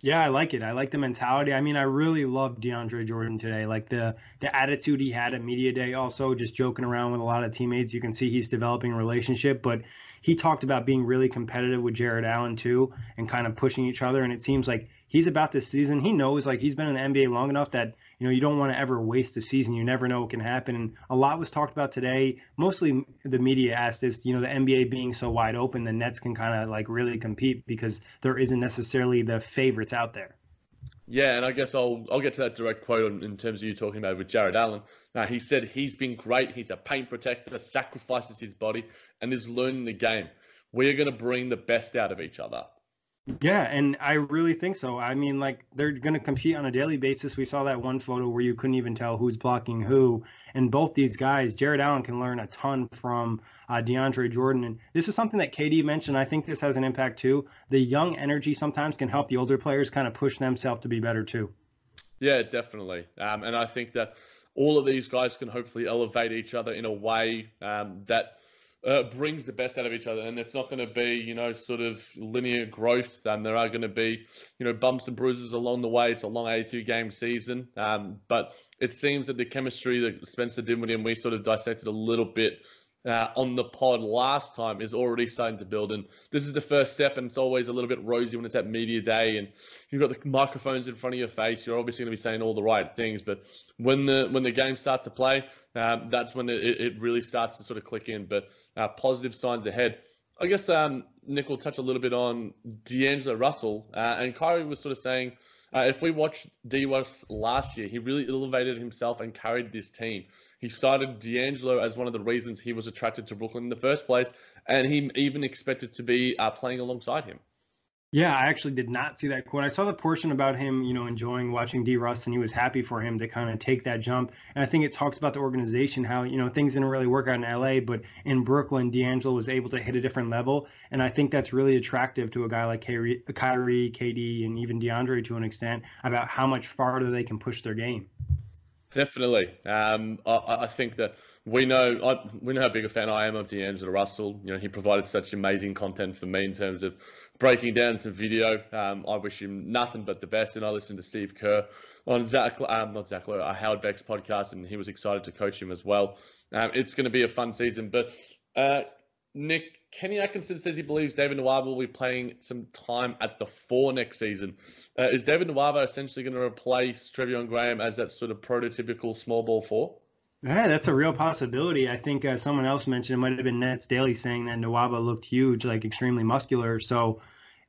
Yeah, 0.00 0.20
I 0.20 0.28
like 0.28 0.54
it. 0.54 0.62
I 0.62 0.72
like 0.72 0.90
the 0.90 0.98
mentality. 0.98 1.52
I 1.52 1.60
mean, 1.60 1.76
I 1.76 1.82
really 1.82 2.24
love 2.24 2.60
DeAndre 2.60 3.06
Jordan 3.06 3.38
today. 3.38 3.66
Like 3.66 3.88
the 3.88 4.16
the 4.40 4.54
attitude 4.54 5.00
he 5.00 5.12
had 5.12 5.34
at 5.34 5.42
media 5.42 5.72
day, 5.72 5.94
also 5.94 6.34
just 6.34 6.56
joking 6.56 6.84
around 6.84 7.12
with 7.12 7.20
a 7.20 7.24
lot 7.24 7.44
of 7.44 7.52
teammates. 7.52 7.92
You 7.94 8.00
can 8.00 8.12
see 8.12 8.30
he's 8.30 8.48
developing 8.48 8.92
a 8.92 8.96
relationship, 8.96 9.62
but 9.62 9.82
he 10.22 10.34
talked 10.34 10.62
about 10.62 10.86
being 10.86 11.04
really 11.04 11.28
competitive 11.28 11.82
with 11.82 11.94
Jarrett 11.94 12.24
Allen 12.24 12.56
too, 12.56 12.92
and 13.16 13.28
kind 13.28 13.46
of 13.46 13.56
pushing 13.56 13.86
each 13.86 14.02
other. 14.02 14.22
And 14.22 14.32
it 14.32 14.42
seems 14.42 14.66
like 14.68 14.88
he's 15.08 15.26
about 15.26 15.52
this 15.52 15.66
season. 15.66 16.00
He 16.00 16.12
knows 16.12 16.46
like 16.46 16.60
he's 16.60 16.74
been 16.74 16.86
in 16.86 16.94
the 16.94 17.20
NBA 17.20 17.30
long 17.30 17.50
enough 17.50 17.72
that 17.72 17.96
you 18.18 18.26
know 18.26 18.32
you 18.32 18.40
don't 18.40 18.58
want 18.58 18.72
to 18.72 18.78
ever 18.78 19.00
waste 19.00 19.34
the 19.34 19.42
season. 19.42 19.74
You 19.74 19.84
never 19.84 20.06
know 20.06 20.20
what 20.20 20.30
can 20.30 20.40
happen. 20.40 20.76
And 20.76 20.94
a 21.10 21.16
lot 21.16 21.38
was 21.38 21.50
talked 21.50 21.72
about 21.72 21.92
today. 21.92 22.40
Mostly 22.56 23.04
the 23.24 23.38
media 23.38 23.74
asked 23.74 24.00
this, 24.00 24.24
you 24.24 24.34
know, 24.34 24.40
the 24.40 24.46
NBA 24.46 24.90
being 24.90 25.12
so 25.12 25.30
wide 25.30 25.56
open, 25.56 25.84
the 25.84 25.92
Nets 25.92 26.20
can 26.20 26.34
kind 26.34 26.62
of 26.62 26.68
like 26.68 26.88
really 26.88 27.18
compete 27.18 27.66
because 27.66 28.00
there 28.22 28.38
isn't 28.38 28.60
necessarily 28.60 29.22
the 29.22 29.40
favorites 29.40 29.92
out 29.92 30.14
there. 30.14 30.36
Yeah, 31.10 31.36
and 31.36 31.44
I 31.46 31.52
guess 31.52 31.74
I'll 31.74 32.04
I'll 32.12 32.20
get 32.20 32.34
to 32.34 32.42
that 32.42 32.54
direct 32.54 32.84
quote 32.84 33.22
in 33.22 33.36
terms 33.38 33.62
of 33.62 33.68
you 33.68 33.74
talking 33.74 33.98
about 33.98 34.18
with 34.18 34.28
Jarrett 34.28 34.54
Allen. 34.54 34.82
Now 35.14 35.26
he 35.26 35.40
said 35.40 35.64
he's 35.64 35.96
been 35.96 36.16
great. 36.16 36.52
He's 36.52 36.70
a 36.70 36.76
paint 36.76 37.08
protector, 37.08 37.56
sacrifices 37.56 38.38
his 38.38 38.52
body, 38.52 38.84
and 39.22 39.32
is 39.32 39.48
learning 39.48 39.86
the 39.86 39.94
game. 39.94 40.28
We 40.70 40.90
are 40.90 40.92
going 40.92 41.10
to 41.10 41.16
bring 41.16 41.48
the 41.48 41.56
best 41.56 41.96
out 41.96 42.12
of 42.12 42.20
each 42.20 42.38
other. 42.38 42.64
Yeah, 43.42 43.62
and 43.62 43.96
I 44.00 44.14
really 44.14 44.54
think 44.54 44.76
so. 44.76 44.98
I 44.98 45.14
mean, 45.14 45.38
like 45.38 45.64
they're 45.74 45.92
going 45.92 46.14
to 46.14 46.20
compete 46.20 46.56
on 46.56 46.64
a 46.64 46.70
daily 46.70 46.96
basis. 46.96 47.36
We 47.36 47.44
saw 47.44 47.64
that 47.64 47.82
one 47.82 48.00
photo 48.00 48.28
where 48.28 48.42
you 48.42 48.54
couldn't 48.54 48.76
even 48.76 48.94
tell 48.94 49.16
who's 49.16 49.36
blocking 49.36 49.82
who, 49.82 50.24
and 50.54 50.70
both 50.70 50.94
these 50.94 51.16
guys, 51.16 51.54
Jarrett 51.54 51.80
Allen 51.80 52.02
can 52.02 52.20
learn 52.20 52.40
a 52.40 52.46
ton 52.46 52.88
from 52.88 53.40
uh, 53.68 53.82
DeAndre 53.82 54.32
Jordan, 54.32 54.64
and 54.64 54.78
this 54.94 55.08
is 55.08 55.14
something 55.14 55.38
that 55.40 55.52
KD 55.52 55.84
mentioned. 55.84 56.16
I 56.16 56.24
think 56.24 56.46
this 56.46 56.60
has 56.60 56.76
an 56.76 56.84
impact 56.84 57.18
too. 57.18 57.46
The 57.68 57.78
young 57.78 58.16
energy 58.16 58.54
sometimes 58.54 58.96
can 58.96 59.08
help 59.08 59.28
the 59.28 59.36
older 59.36 59.58
players 59.58 59.90
kind 59.90 60.08
of 60.08 60.14
push 60.14 60.38
themselves 60.38 60.80
to 60.82 60.88
be 60.88 61.00
better 61.00 61.24
too. 61.24 61.52
Yeah, 62.20 62.42
definitely, 62.42 63.06
um, 63.18 63.44
and 63.44 63.54
I 63.54 63.66
think 63.66 63.92
that 63.92 64.14
all 64.54 64.78
of 64.78 64.86
these 64.86 65.06
guys 65.06 65.36
can 65.36 65.48
hopefully 65.48 65.86
elevate 65.86 66.32
each 66.32 66.54
other 66.54 66.72
in 66.72 66.84
a 66.84 66.92
way 66.92 67.50
um, 67.60 68.04
that 68.06 68.37
uh, 68.86 69.02
brings 69.04 69.44
the 69.44 69.52
best 69.52 69.76
out 69.78 69.86
of 69.86 69.92
each 69.92 70.06
other, 70.06 70.22
and 70.22 70.38
it's 70.38 70.54
not 70.54 70.68
going 70.70 70.78
to 70.78 70.92
be, 70.92 71.16
you 71.16 71.34
know, 71.34 71.52
sort 71.52 71.80
of 71.80 72.04
linear 72.16 72.66
growth. 72.66 73.26
Um, 73.26 73.42
there 73.42 73.56
are 73.56 73.68
going 73.68 73.82
to 73.82 73.88
be, 73.88 74.26
you 74.58 74.66
know, 74.66 74.72
bumps 74.72 75.08
and 75.08 75.16
bruises 75.16 75.52
along 75.52 75.82
the 75.82 75.88
way. 75.88 76.12
It's 76.12 76.22
a 76.22 76.28
long 76.28 76.48
82 76.48 76.84
game 76.84 77.10
season, 77.10 77.68
um, 77.76 78.18
but 78.28 78.52
it 78.80 78.92
seems 78.92 79.26
that 79.26 79.36
the 79.36 79.44
chemistry 79.44 80.00
that 80.00 80.26
Spencer 80.28 80.62
Dinwiddie 80.62 80.94
and 80.94 81.04
we 81.04 81.14
sort 81.14 81.34
of 81.34 81.42
dissected 81.42 81.88
a 81.88 81.92
little 81.92 82.24
bit 82.32 82.60
uh, 83.06 83.28
on 83.36 83.56
the 83.56 83.64
pod 83.64 84.00
last 84.00 84.56
time 84.56 84.82
is 84.82 84.94
already 84.94 85.26
starting 85.26 85.58
to 85.58 85.64
build. 85.64 85.92
And 85.92 86.04
this 86.30 86.44
is 86.44 86.52
the 86.52 86.60
first 86.60 86.92
step, 86.92 87.16
and 87.16 87.26
it's 87.28 87.38
always 87.38 87.68
a 87.68 87.72
little 87.72 87.88
bit 87.88 88.04
rosy 88.04 88.36
when 88.36 88.44
it's 88.44 88.54
at 88.54 88.66
media 88.66 89.00
day 89.00 89.38
and 89.38 89.48
you've 89.90 90.02
got 90.02 90.10
the 90.10 90.28
microphones 90.28 90.88
in 90.88 90.94
front 90.94 91.14
of 91.14 91.18
your 91.18 91.28
face. 91.28 91.66
You're 91.66 91.78
obviously 91.78 92.04
going 92.04 92.14
to 92.14 92.18
be 92.18 92.22
saying 92.22 92.42
all 92.42 92.54
the 92.54 92.62
right 92.62 92.94
things, 92.94 93.22
but 93.22 93.44
when 93.76 94.06
the 94.06 94.28
when 94.30 94.42
the 94.42 94.50
games 94.50 94.80
start 94.80 95.04
to 95.04 95.10
play, 95.10 95.44
um, 95.74 96.08
that's 96.10 96.34
when 96.34 96.48
it, 96.48 96.62
it 96.62 97.00
really 97.00 97.22
starts 97.22 97.58
to 97.58 97.64
sort 97.64 97.78
of 97.78 97.84
click 97.84 98.08
in. 98.08 98.26
But 98.26 98.48
uh, 98.76 98.88
positive 98.88 99.34
signs 99.34 99.66
ahead. 99.66 99.98
I 100.40 100.46
guess 100.46 100.68
um, 100.68 101.04
Nick 101.26 101.48
will 101.48 101.58
touch 101.58 101.78
a 101.78 101.82
little 101.82 102.02
bit 102.02 102.12
on 102.12 102.54
D'Angelo 102.84 103.34
Russell, 103.34 103.90
uh, 103.94 104.16
and 104.18 104.34
Kyrie 104.34 104.64
was 104.64 104.80
sort 104.80 104.92
of 104.92 104.98
saying. 104.98 105.32
Uh, 105.70 105.84
if 105.86 106.00
we 106.00 106.10
watched 106.10 106.46
D 106.66 106.86
Russ 106.86 107.26
last 107.28 107.76
year, 107.76 107.88
he 107.88 107.98
really 107.98 108.26
elevated 108.26 108.78
himself 108.78 109.20
and 109.20 109.34
carried 109.34 109.70
this 109.70 109.90
team. 109.90 110.24
He 110.58 110.68
cited 110.68 111.20
D'Angelo 111.20 111.78
as 111.78 111.96
one 111.96 112.06
of 112.08 112.12
the 112.12 112.20
reasons 112.20 112.60
he 112.60 112.72
was 112.72 112.86
attracted 112.86 113.28
to 113.28 113.36
Brooklyn 113.36 113.64
in 113.64 113.70
the 113.70 113.76
first 113.76 114.06
place, 114.06 114.32
and 114.66 114.86
he 114.86 115.10
even 115.14 115.44
expected 115.44 115.92
to 115.94 116.02
be 116.02 116.38
uh, 116.38 116.50
playing 116.50 116.80
alongside 116.80 117.24
him. 117.24 117.38
Yeah, 118.10 118.34
I 118.34 118.46
actually 118.46 118.72
did 118.72 118.88
not 118.88 119.20
see 119.20 119.28
that 119.28 119.44
quote. 119.44 119.64
I 119.64 119.68
saw 119.68 119.84
the 119.84 119.92
portion 119.92 120.32
about 120.32 120.56
him, 120.56 120.82
you 120.82 120.94
know, 120.94 121.06
enjoying 121.06 121.52
watching 121.52 121.84
D 121.84 121.98
Russ, 121.98 122.24
and 122.24 122.32
he 122.32 122.38
was 122.38 122.50
happy 122.50 122.80
for 122.80 123.02
him 123.02 123.18
to 123.18 123.28
kind 123.28 123.50
of 123.50 123.58
take 123.58 123.84
that 123.84 124.00
jump. 124.00 124.32
And 124.54 124.64
I 124.64 124.66
think 124.66 124.84
it 124.84 124.94
talks 124.94 125.18
about 125.18 125.34
the 125.34 125.40
organization, 125.40 126.04
how 126.04 126.22
you 126.22 126.38
know 126.38 126.48
things 126.48 126.72
didn't 126.72 126.88
really 126.88 127.06
work 127.06 127.28
out 127.28 127.34
in 127.34 127.42
LA, 127.42 127.80
but 127.80 128.00
in 128.24 128.44
Brooklyn, 128.44 128.90
D'Angelo 128.90 129.34
was 129.34 129.50
able 129.50 129.68
to 129.70 129.78
hit 129.78 129.94
a 129.94 130.00
different 130.00 130.30
level, 130.30 130.68
and 130.90 131.02
I 131.02 131.10
think 131.10 131.30
that's 131.30 131.52
really 131.52 131.76
attractive 131.76 132.30
to 132.30 132.44
a 132.44 132.48
guy 132.48 132.64
like 132.64 132.80
Kyrie, 132.86 133.22
Kyrie, 133.34 133.90
KD, 133.90 134.46
and 134.46 134.58
even 134.58 134.80
DeAndre 134.80 135.26
to 135.26 135.36
an 135.36 135.44
extent 135.44 135.82
about 136.02 136.28
how 136.28 136.46
much 136.46 136.66
farther 136.66 137.10
they 137.10 137.24
can 137.24 137.38
push 137.38 137.62
their 137.62 137.74
game. 137.74 138.08
Definitely, 138.90 139.50
um, 139.66 140.18
I, 140.24 140.60
I 140.60 140.66
think 140.66 140.96
that 140.96 141.16
we 141.44 141.66
know 141.66 141.98
I, 142.02 142.28
we 142.40 142.54
know 142.54 142.62
how 142.62 142.70
big 142.70 142.86
a 142.86 142.88
fan 142.88 143.10
I 143.10 143.26
am 143.26 143.36
of 143.36 143.48
D'Angelo 143.48 143.90
Russell. 143.90 144.40
You 144.42 144.54
know, 144.54 144.58
he 144.58 144.68
provided 144.68 145.06
such 145.06 145.34
amazing 145.34 145.74
content 145.74 146.16
for 146.16 146.24
me 146.24 146.44
in 146.44 146.54
terms 146.54 146.82
of 146.82 146.96
breaking 147.38 147.74
down 147.74 147.98
some 147.98 148.12
video. 148.12 148.62
Um, 148.72 149.04
I 149.06 149.16
wish 149.16 149.42
him 149.42 149.70
nothing 149.72 150.04
but 150.04 150.22
the 150.22 150.26
best, 150.26 150.56
and 150.56 150.64
I 150.64 150.70
listened 150.70 150.98
to 150.98 151.02
Steve 151.02 151.34
Kerr 151.34 151.66
on 152.06 152.26
Zach, 152.26 152.58
um, 152.66 152.94
not 152.94 153.08
Zach 153.08 153.28
Lowe, 153.28 153.40
uh, 153.40 153.52
Howard 153.52 153.82
Beck's 153.82 154.02
podcast, 154.02 154.54
and 154.54 154.66
he 154.66 154.78
was 154.78 154.88
excited 154.88 155.24
to 155.24 155.32
coach 155.32 155.60
him 155.60 155.70
as 155.70 155.84
well. 155.84 156.16
Um, 156.54 156.70
it's 156.72 156.94
going 156.94 157.04
to 157.04 157.10
be 157.10 157.22
a 157.24 157.28
fun 157.28 157.52
season, 157.52 157.90
but 157.90 158.10
uh, 158.56 158.82
Nick 159.34 159.77
Kenny 159.90 160.18
Atkinson 160.18 160.58
says 160.58 160.76
he 160.76 160.82
believes 160.82 161.14
David 161.14 161.38
Nwaba 161.38 161.64
will 161.64 161.78
be 161.78 161.86
playing 161.86 162.34
some 162.40 162.66
time 162.72 163.16
at 163.20 163.38
the 163.38 163.46
four 163.46 163.92
next 163.92 164.18
season. 164.18 164.56
Uh, 164.98 165.04
is 165.04 165.22
David 165.22 165.48
Nwaba 165.48 165.84
essentially 165.84 166.22
going 166.22 166.34
to 166.34 166.42
replace 166.42 167.10
Treveon 167.10 167.48
Graham 167.48 167.80
as 167.80 167.96
that 167.96 168.12
sort 168.12 168.30
of 168.30 168.40
prototypical 168.40 169.16
small 169.16 169.42
ball 169.42 169.62
four? 169.62 169.96
Yeah, 170.42 170.68
that's 170.68 170.88
a 170.88 170.94
real 170.94 171.12
possibility. 171.12 171.88
I 171.88 171.96
think 171.96 172.24
uh, 172.24 172.38
someone 172.38 172.66
else 172.66 172.86
mentioned 172.86 173.14
it 173.14 173.20
might 173.20 173.32
have 173.32 173.44
been 173.44 173.58
Nets 173.58 173.86
Daily 173.86 174.14
saying 174.14 174.46
that 174.46 174.58
Nwaba 174.58 175.04
looked 175.04 175.24
huge, 175.24 175.64
like 175.64 175.84
extremely 175.84 176.22
muscular. 176.22 176.78
So 176.78 177.22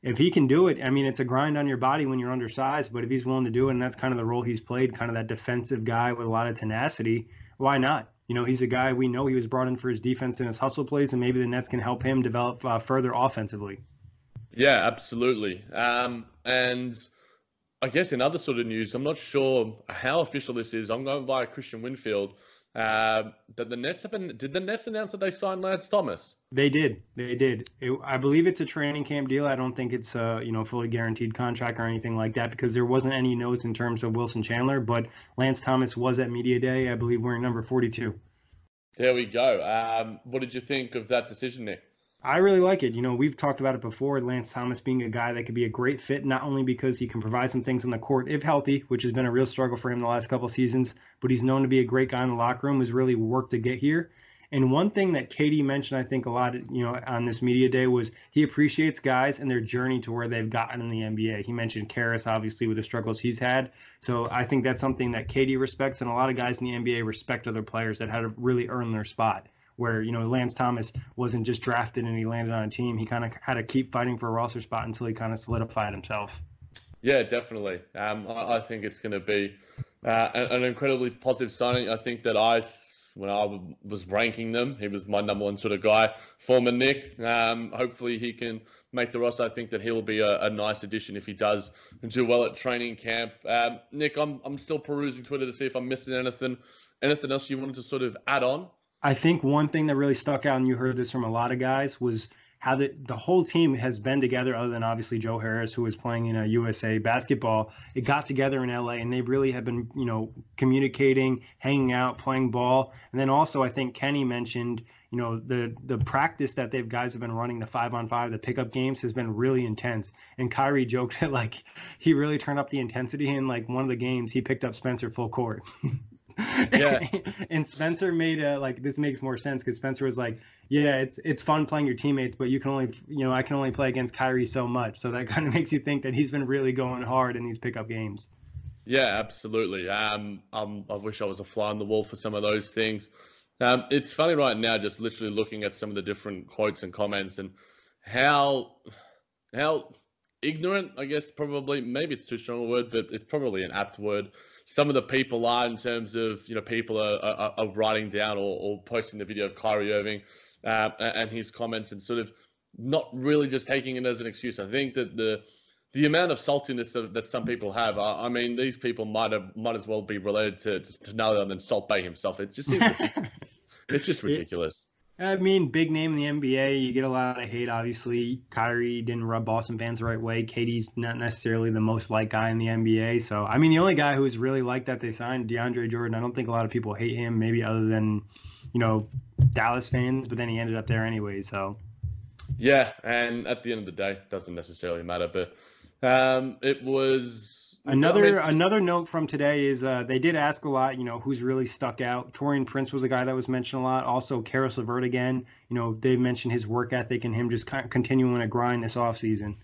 if 0.03 0.17
he 0.17 0.29
can 0.29 0.47
do 0.47 0.67
it, 0.67 0.79
I 0.83 0.91
mean, 0.91 1.05
it's 1.05 1.19
a 1.19 1.25
grind 1.25 1.57
on 1.57 1.67
your 1.67 1.77
body 1.77 2.05
when 2.05 2.19
you're 2.19 2.31
undersized, 2.31 2.93
but 2.93 3.03
if 3.03 3.09
he's 3.09 3.25
willing 3.25 3.45
to 3.45 3.51
do 3.51 3.69
it, 3.69 3.71
and 3.71 3.81
that's 3.81 3.95
kind 3.95 4.13
of 4.13 4.17
the 4.17 4.25
role 4.25 4.43
he's 4.43 4.59
played, 4.59 4.95
kind 4.95 5.09
of 5.09 5.15
that 5.15 5.27
defensive 5.27 5.83
guy 5.83 6.13
with 6.13 6.27
a 6.27 6.29
lot 6.29 6.47
of 6.47 6.59
tenacity, 6.59 7.29
why 7.57 7.79
not? 7.79 8.11
You 8.29 8.35
know, 8.35 8.45
he's 8.45 8.61
a 8.61 8.67
guy 8.67 8.93
we 8.93 9.07
know 9.07 9.25
he 9.25 9.33
was 9.33 9.47
brought 9.47 9.67
in 9.67 9.75
for 9.75 9.89
his 9.89 9.99
defense 9.99 10.39
and 10.39 10.47
his 10.47 10.59
hustle 10.59 10.85
plays, 10.85 11.13
and 11.13 11.19
maybe 11.19 11.39
the 11.39 11.47
Nets 11.47 11.67
can 11.67 11.79
help 11.79 12.03
him 12.03 12.21
develop 12.21 12.63
uh, 12.63 12.77
further 12.77 13.11
offensively. 13.13 13.79
Yeah, 14.53 14.85
absolutely. 14.85 15.65
Um, 15.73 16.27
and 16.45 16.95
I 17.81 17.89
guess 17.89 18.13
in 18.13 18.21
other 18.21 18.37
sort 18.37 18.59
of 18.59 18.67
news, 18.67 18.93
I'm 18.93 19.01
not 19.01 19.17
sure 19.17 19.75
how 19.89 20.19
official 20.19 20.53
this 20.53 20.75
is. 20.75 20.91
I'm 20.91 21.05
going 21.05 21.25
via 21.25 21.47
Kristian 21.47 21.81
Winfield 21.81 22.35
uh, 22.79 23.31
that 23.57 23.69
the 23.69 23.75
Nets 23.75 24.03
have. 24.03 24.11
Did 24.37 24.53
the 24.53 24.61
Nets 24.61 24.87
announce 24.87 25.11
that 25.11 25.19
they 25.19 25.31
signed 25.31 25.61
Lance 25.61 25.89
Thomas? 25.89 26.37
They 26.53 26.69
did. 26.69 27.03
They 27.15 27.35
did. 27.35 27.69
It, 27.81 27.91
I 28.03 28.17
believe 28.17 28.47
it's 28.47 28.61
a 28.61 28.65
training 28.65 29.03
camp 29.03 29.27
deal. 29.27 29.45
I 29.45 29.57
don't 29.57 29.75
think 29.75 29.91
it's 29.91 30.15
a 30.15 30.41
you 30.43 30.53
know 30.53 30.63
fully 30.63 30.87
guaranteed 30.87 31.33
contract 31.33 31.79
or 31.79 31.85
anything 31.85 32.15
like 32.15 32.35
that 32.35 32.51
because 32.51 32.73
there 32.73 32.85
wasn't 32.85 33.15
any 33.15 33.35
notes 33.35 33.65
in 33.65 33.73
terms 33.73 34.03
of 34.03 34.15
Wilson 34.15 34.43
Chandler. 34.43 34.79
But 34.79 35.07
Lance 35.35 35.59
Thomas 35.59 35.97
was 35.97 36.19
at 36.19 36.31
media 36.31 36.59
day. 36.59 36.89
I 36.89 36.95
believe 36.95 37.21
wearing 37.21 37.41
number 37.41 37.61
42. 37.61 38.17
There 38.97 39.13
we 39.13 39.25
go. 39.25 39.61
Um, 39.61 40.21
what 40.23 40.39
did 40.39 40.53
you 40.53 40.61
think 40.61 40.95
of 40.95 41.09
that 41.09 41.27
decision, 41.27 41.65
Nick? 41.65 41.81
I 42.21 42.37
really 42.37 42.59
like 42.59 42.83
it. 42.83 42.95
You 42.95 43.01
know, 43.01 43.15
we've 43.15 43.37
talked 43.37 43.61
about 43.61 43.75
it 43.75 43.81
before. 43.81 44.19
Lance 44.19 44.51
Thomas 44.51 44.81
being 44.81 45.03
a 45.03 45.09
guy 45.09 45.31
that 45.31 45.43
could 45.45 45.55
be 45.55 45.63
a 45.63 45.69
great 45.69 46.01
fit, 46.01 46.25
not 46.25 46.43
only 46.43 46.63
because 46.63 46.99
he 46.99 47.07
can 47.07 47.21
provide 47.21 47.49
some 47.49 47.63
things 47.63 47.85
on 47.85 47.91
the 47.91 47.97
court 47.97 48.27
if 48.27 48.43
healthy, 48.43 48.83
which 48.89 49.03
has 49.03 49.13
been 49.13 49.25
a 49.25 49.31
real 49.31 49.45
struggle 49.45 49.77
for 49.77 49.89
him 49.89 50.01
the 50.01 50.07
last 50.07 50.27
couple 50.27 50.49
seasons, 50.49 50.93
but 51.21 51.31
he's 51.31 51.43
known 51.43 51.61
to 51.61 51.69
be 51.69 51.79
a 51.79 51.85
great 51.85 52.09
guy 52.09 52.21
in 52.23 52.29
the 52.29 52.35
locker 52.35 52.67
room, 52.67 52.81
has 52.81 52.91
really 52.91 53.15
worked 53.15 53.51
to 53.51 53.57
get 53.57 53.79
here. 53.79 54.11
And 54.51 54.69
one 54.69 54.91
thing 54.91 55.13
that 55.13 55.29
KD 55.29 55.63
mentioned, 55.63 56.01
I 56.01 56.03
think, 56.03 56.25
a 56.25 56.29
lot, 56.29 56.55
you 56.55 56.83
know, 56.83 56.99
on 57.07 57.23
this 57.23 57.41
media 57.41 57.69
day 57.69 57.87
was 57.87 58.11
he 58.31 58.43
appreciates 58.43 58.99
guys 58.99 59.39
and 59.39 59.49
their 59.49 59.61
journey 59.61 60.01
to 60.01 60.11
where 60.11 60.27
they've 60.27 60.49
gotten 60.49 60.81
in 60.81 60.89
the 60.89 61.01
NBA. 61.01 61.45
He 61.45 61.53
mentioned 61.53 61.87
Caris, 61.87 62.27
obviously, 62.27 62.67
with 62.67 62.75
the 62.75 62.83
struggles 62.83 63.19
he's 63.19 63.39
had. 63.39 63.71
So 64.01 64.27
I 64.29 64.43
think 64.43 64.65
that's 64.65 64.81
something 64.81 65.11
that 65.11 65.29
KD 65.29 65.57
respects, 65.57 66.01
and 66.01 66.09
a 66.09 66.13
lot 66.13 66.29
of 66.29 66.35
guys 66.35 66.59
in 66.59 66.65
the 66.65 66.73
NBA 66.73 67.05
respect 67.05 67.47
other 67.47 67.63
players 67.63 67.99
that 67.99 68.09
had 68.09 68.21
to 68.21 68.33
really 68.35 68.67
earn 68.67 68.91
their 68.91 69.05
spot 69.05 69.47
where 69.79 70.01
you 70.01 70.11
know 70.11 70.27
Lance 70.27 70.53
Thomas 70.53 70.91
wasn't 71.15 71.45
just 71.45 71.61
drafted 71.61 72.05
and 72.05 72.17
he 72.17 72.25
landed 72.25 72.53
on 72.53 72.63
a 72.63 72.69
team. 72.69 72.97
He 72.97 73.05
kind 73.05 73.23
of 73.23 73.31
had 73.41 73.55
to 73.55 73.63
keep 73.63 73.91
fighting 73.91 74.17
for 74.17 74.27
a 74.27 74.31
roster 74.31 74.61
spot 74.61 74.85
until 74.85 75.07
he 75.07 75.13
kind 75.13 75.33
of 75.33 75.39
solidified 75.39 75.93
himself. 75.93 76.39
Yeah, 77.01 77.23
definitely. 77.23 77.79
Um, 77.95 78.27
I, 78.27 78.57
I, 78.57 78.59
think 78.59 78.83
it's 78.83 78.99
going 78.99 79.13
to 79.13 79.21
be 79.21 79.55
uh, 80.05 80.29
an, 80.33 80.63
incredibly 80.63 81.09
positive 81.09 81.51
signing. 81.51 81.89
I 81.89 81.95
think 81.95 82.23
that 82.23 82.35
I, 82.35 82.61
when 83.15 83.29
I 83.29 83.59
was 83.87 84.05
ranking 84.05 84.51
them, 84.51 84.75
he 84.77 84.89
was 84.89 85.07
my 85.07 85.21
number 85.21 85.45
one 85.45 85.57
sort 85.57 85.71
of 85.71 85.81
guy. 85.81 86.13
Former 86.39 86.73
Knick. 86.73 87.17
Um, 87.19 87.71
hopefully 87.71 88.19
he 88.19 88.33
can 88.33 88.59
make 88.91 89.13
the 89.13 89.19
roster. 89.19 89.43
I 89.43 89.49
think 89.49 89.69
that 89.69 89.81
he'll 89.81 90.01
be 90.01 90.19
a, 90.19 90.41
a, 90.41 90.49
nice 90.49 90.83
addition 90.83 91.15
if 91.15 91.25
he 91.25 91.33
does 91.33 91.71
do 92.09 92.25
well 92.25 92.43
at 92.43 92.57
training 92.57 92.97
camp. 92.97 93.31
Um, 93.47 93.79
Nick, 93.93 94.17
I'm 94.17 94.41
I'm 94.43 94.57
still 94.57 94.79
perusing 94.79 95.23
Twitter 95.23 95.45
to 95.45 95.53
see 95.53 95.65
if 95.65 95.75
I'm 95.75 95.87
missing 95.87 96.15
anything. 96.15 96.57
Anything 97.01 97.31
else 97.31 97.49
you 97.49 97.57
wanted 97.57 97.75
to 97.75 97.83
sort 97.83 98.01
of 98.01 98.17
add 98.27 98.43
on? 98.43 98.67
I 99.01 99.13
think 99.13 99.43
one 99.43 99.69
thing 99.69 99.87
that 99.87 99.95
really 99.95 100.13
stuck 100.13 100.45
out, 100.45 100.57
and 100.57 100.67
you 100.67 100.75
heard 100.75 100.97
this 100.97 101.11
from 101.11 101.23
a 101.23 101.31
lot 101.31 101.51
of 101.51 101.59
guys, 101.59 102.01
was 102.01 102.29
how 102.59 102.75
the, 102.75 102.93
the 103.05 103.15
whole 103.15 103.45
team 103.45 103.73
has 103.73 103.97
been 103.97 104.19
together, 104.19 104.53
other 104.53 104.69
than 104.69 104.83
obviously 104.83 105.17
Joe 105.17 105.39
Harris, 105.39 105.73
who 105.73 105.83
was 105.83 105.95
playing 105.95 106.25
in 106.25 106.35
a 106.35 106.45
USA 106.45 106.97
basketball. 106.97 107.71
It 107.95 108.01
got 108.01 108.25
together 108.25 108.61
in 108.61 108.69
LA, 108.69 108.93
and 108.93 109.11
they 109.11 109.21
really 109.21 109.51
have 109.51 109.63
been, 109.63 109.89
you 109.95 110.03
know, 110.03 110.33
communicating, 110.57 111.45
hanging 111.57 111.93
out, 111.93 112.17
playing 112.17 112.51
ball. 112.51 112.93
And 113.13 113.21
then 113.21 113.29
also, 113.29 113.63
I 113.63 113.69
think 113.69 113.95
Kenny 113.95 114.25
mentioned, 114.25 114.83
you 115.09 115.17
know, 115.17 115.39
the 115.39 115.73
the 115.85 115.97
practice 115.97 116.55
that 116.55 116.69
they've 116.71 116.87
guys 116.87 117.13
have 117.13 117.21
been 117.21 117.31
running, 117.31 117.59
the 117.59 117.65
five 117.65 117.93
on 117.93 118.09
five, 118.09 118.31
the 118.31 118.37
pickup 118.37 118.73
games, 118.73 119.01
has 119.01 119.13
been 119.13 119.33
really 119.33 119.65
intense. 119.65 120.11
And 120.37 120.51
Kyrie 120.51 120.85
joked 120.85 121.17
that 121.21 121.31
like 121.31 121.63
he 121.97 122.13
really 122.13 122.37
turned 122.37 122.59
up 122.59 122.69
the 122.69 122.79
intensity 122.79 123.29
in 123.29 123.47
like 123.47 123.69
one 123.69 123.83
of 123.83 123.89
the 123.89 123.95
games. 123.95 124.33
He 124.33 124.41
picked 124.41 124.65
up 124.65 124.75
Spencer 124.75 125.09
full 125.09 125.29
court. 125.29 125.63
Yeah. 126.39 127.07
and 127.49 127.65
Spencer 127.65 128.11
made 128.11 128.41
a 128.41 128.59
like 128.59 128.81
this 128.81 128.97
makes 128.97 129.21
more 129.21 129.37
sense 129.37 129.63
because 129.63 129.77
Spencer 129.77 130.05
was 130.05 130.17
like, 130.17 130.39
yeah, 130.67 130.97
it's 130.97 131.19
it's 131.23 131.41
fun 131.41 131.65
playing 131.65 131.87
your 131.87 131.95
teammates, 131.95 132.35
but 132.35 132.49
you 132.49 132.59
can 132.59 132.71
only 132.71 132.93
you 133.07 133.25
know 133.25 133.33
I 133.33 133.43
can 133.43 133.55
only 133.55 133.71
play 133.71 133.89
against 133.89 134.13
Kyrie 134.13 134.45
so 134.45 134.67
much, 134.67 134.99
so 134.99 135.11
that 135.11 135.27
kind 135.33 135.47
of 135.47 135.53
makes 135.53 135.71
you 135.71 135.79
think 135.79 136.03
that 136.03 136.13
he's 136.13 136.31
been 136.31 136.45
really 136.45 136.71
going 136.71 137.03
hard 137.03 137.35
in 137.35 137.45
these 137.45 137.59
pickup 137.59 137.87
games. 137.87 138.29
Yeah, 138.85 139.19
absolutely. 139.19 139.87
Um, 139.87 140.41
um, 140.51 140.85
I 140.89 140.95
wish 140.95 141.21
I 141.21 141.25
was 141.25 141.39
a 141.39 141.43
fly 141.43 141.69
on 141.69 141.77
the 141.77 141.85
wall 141.85 142.03
for 142.03 142.15
some 142.15 142.33
of 142.33 142.41
those 142.41 142.71
things. 142.73 143.09
Um, 143.61 143.85
it's 143.91 144.13
funny 144.13 144.35
right 144.35 144.57
now, 144.57 144.77
just 144.77 144.99
literally 144.99 145.33
looking 145.33 145.63
at 145.63 145.75
some 145.75 145.89
of 145.89 145.95
the 145.95 146.01
different 146.01 146.47
quotes 146.47 146.81
and 146.81 146.93
comments 146.93 147.39
and 147.39 147.51
how 148.01 148.71
how 149.53 149.91
ignorant, 150.41 150.91
I 150.97 151.05
guess, 151.05 151.31
probably 151.31 151.81
maybe 151.81 152.13
it's 152.13 152.25
too 152.25 152.37
strong 152.37 152.65
a 152.65 152.69
word, 152.69 152.91
but 152.91 153.07
it's 153.11 153.25
probably 153.25 153.63
an 153.63 153.71
apt 153.71 153.99
word 153.99 154.31
some 154.69 154.87
of 154.87 154.93
the 154.93 155.01
people 155.01 155.47
are 155.47 155.65
in 155.65 155.77
terms 155.77 156.15
of 156.15 156.47
you 156.47 156.53
know 156.53 156.61
people 156.61 157.01
are, 157.01 157.17
are, 157.25 157.53
are 157.57 157.67
writing 157.69 158.11
down 158.11 158.37
or, 158.37 158.59
or, 158.61 158.83
posting 158.83 159.17
the 159.17 159.25
video 159.25 159.47
of 159.47 159.55
Kyrie 159.55 159.91
Irving 159.91 160.21
uh, 160.63 160.91
and 160.99 161.31
his 161.31 161.49
comments 161.49 161.91
and 161.91 161.99
sort 161.99 162.19
of 162.19 162.31
not 162.77 163.09
really 163.11 163.47
just 163.47 163.65
taking 163.65 163.95
it 163.95 164.05
as 164.05 164.21
an 164.21 164.27
excuse. 164.27 164.59
I 164.59 164.69
think 164.69 164.93
that 164.93 165.17
the 165.17 165.41
the 165.93 166.05
amount 166.05 166.31
of 166.31 166.37
saltiness 166.37 166.93
that, 166.93 167.15
that 167.15 167.25
some 167.25 167.45
people 167.45 167.71
have, 167.71 167.97
I, 167.97 168.25
I, 168.25 168.29
mean, 168.29 168.55
these 168.55 168.77
people 168.77 169.05
might 169.05 169.31
have 169.31 169.55
might 169.55 169.75
as 169.75 169.87
well 169.87 170.03
be 170.03 170.19
related 170.19 170.59
to 170.59 170.81
to, 170.81 170.99
to 171.05 171.13
none 171.15 171.35
other 171.35 171.45
than 171.45 171.59
Salt 171.59 171.87
Bae 171.87 172.01
himself. 172.01 172.39
It 172.39 172.53
just 172.53 172.69
seems 172.69 172.83
ridiculous. 172.99 173.55
it's 173.89 174.05
just 174.05 174.21
ridiculous. 174.21 174.87
I 175.21 175.35
mean, 175.35 175.67
big 175.67 175.91
name 175.91 176.17
in 176.17 176.41
the 176.41 176.47
NBA. 176.47 176.81
You 176.81 176.93
get 176.93 177.03
a 177.03 177.09
lot 177.09 177.41
of 177.41 177.49
hate, 177.49 177.67
obviously. 177.67 178.41
Kyrie 178.49 179.01
didn't 179.01 179.25
rub 179.25 179.43
Boston 179.43 179.77
fans 179.77 179.99
the 179.99 180.05
right 180.05 180.19
way. 180.19 180.43
KD's 180.43 180.87
not 180.95 181.17
necessarily 181.17 181.71
the 181.71 181.81
most 181.81 182.09
liked 182.09 182.31
guy 182.31 182.51
in 182.51 182.57
the 182.57 182.67
NBA. 182.67 183.21
So, 183.23 183.45
I 183.45 183.57
mean, 183.57 183.71
the 183.71 183.79
only 183.79 183.95
guy 183.95 184.15
who's 184.15 184.37
really 184.37 184.61
liked 184.61 184.85
that 184.85 185.01
they 185.01 185.11
signed, 185.11 185.49
DeAndre 185.49 185.89
Jordan, 185.89 186.15
I 186.15 186.21
don't 186.21 186.33
think 186.33 186.47
a 186.47 186.51
lot 186.51 186.63
of 186.63 186.71
people 186.71 186.93
hate 186.93 187.17
him, 187.17 187.37
maybe 187.37 187.63
other 187.63 187.85
than, 187.85 188.21
you 188.71 188.79
know, 188.79 189.09
Dallas 189.51 189.89
fans, 189.89 190.29
but 190.29 190.37
then 190.37 190.47
he 190.47 190.57
ended 190.57 190.77
up 190.77 190.87
there 190.87 191.05
anyway. 191.05 191.41
So, 191.41 191.75
yeah. 192.57 192.93
And 193.03 193.45
at 193.45 193.61
the 193.63 193.73
end 193.73 193.79
of 193.79 193.85
the 193.87 193.91
day, 193.91 194.19
doesn't 194.29 194.55
necessarily 194.55 195.03
matter. 195.03 195.27
But 195.27 195.53
um, 196.01 196.55
it 196.61 196.81
was 196.81 197.58
Another 197.91 198.41
I 198.41 198.47
mean, 198.47 198.55
another 198.55 198.81
note 198.81 199.09
from 199.09 199.27
today 199.27 199.65
is 199.65 199.83
uh, 199.83 200.03
they 200.03 200.19
did 200.19 200.35
ask 200.35 200.65
a 200.65 200.69
lot. 200.69 200.97
You 200.97 201.03
know, 201.03 201.19
who's 201.19 201.41
really 201.41 201.65
stuck 201.65 202.01
out? 202.01 202.33
Taurean 202.33 202.65
Prince 202.65 202.93
was 202.93 203.03
a 203.03 203.09
guy 203.09 203.25
that 203.25 203.35
was 203.35 203.47
mentioned 203.47 203.81
a 203.81 203.83
lot. 203.83 204.05
Also, 204.05 204.41
Caris 204.41 204.77
LeVert 204.77 205.03
again. 205.03 205.45
You 205.69 205.75
know, 205.75 205.93
they 205.93 206.15
mentioned 206.15 206.53
his 206.53 206.67
work 206.67 206.93
ethic 206.93 207.25
and 207.25 207.35
him 207.35 207.49
just 207.49 207.65
continuing 207.65 208.39
to 208.41 208.47
grind 208.47 208.83
this 208.83 208.95
off 208.95 209.17
season. 209.17 209.57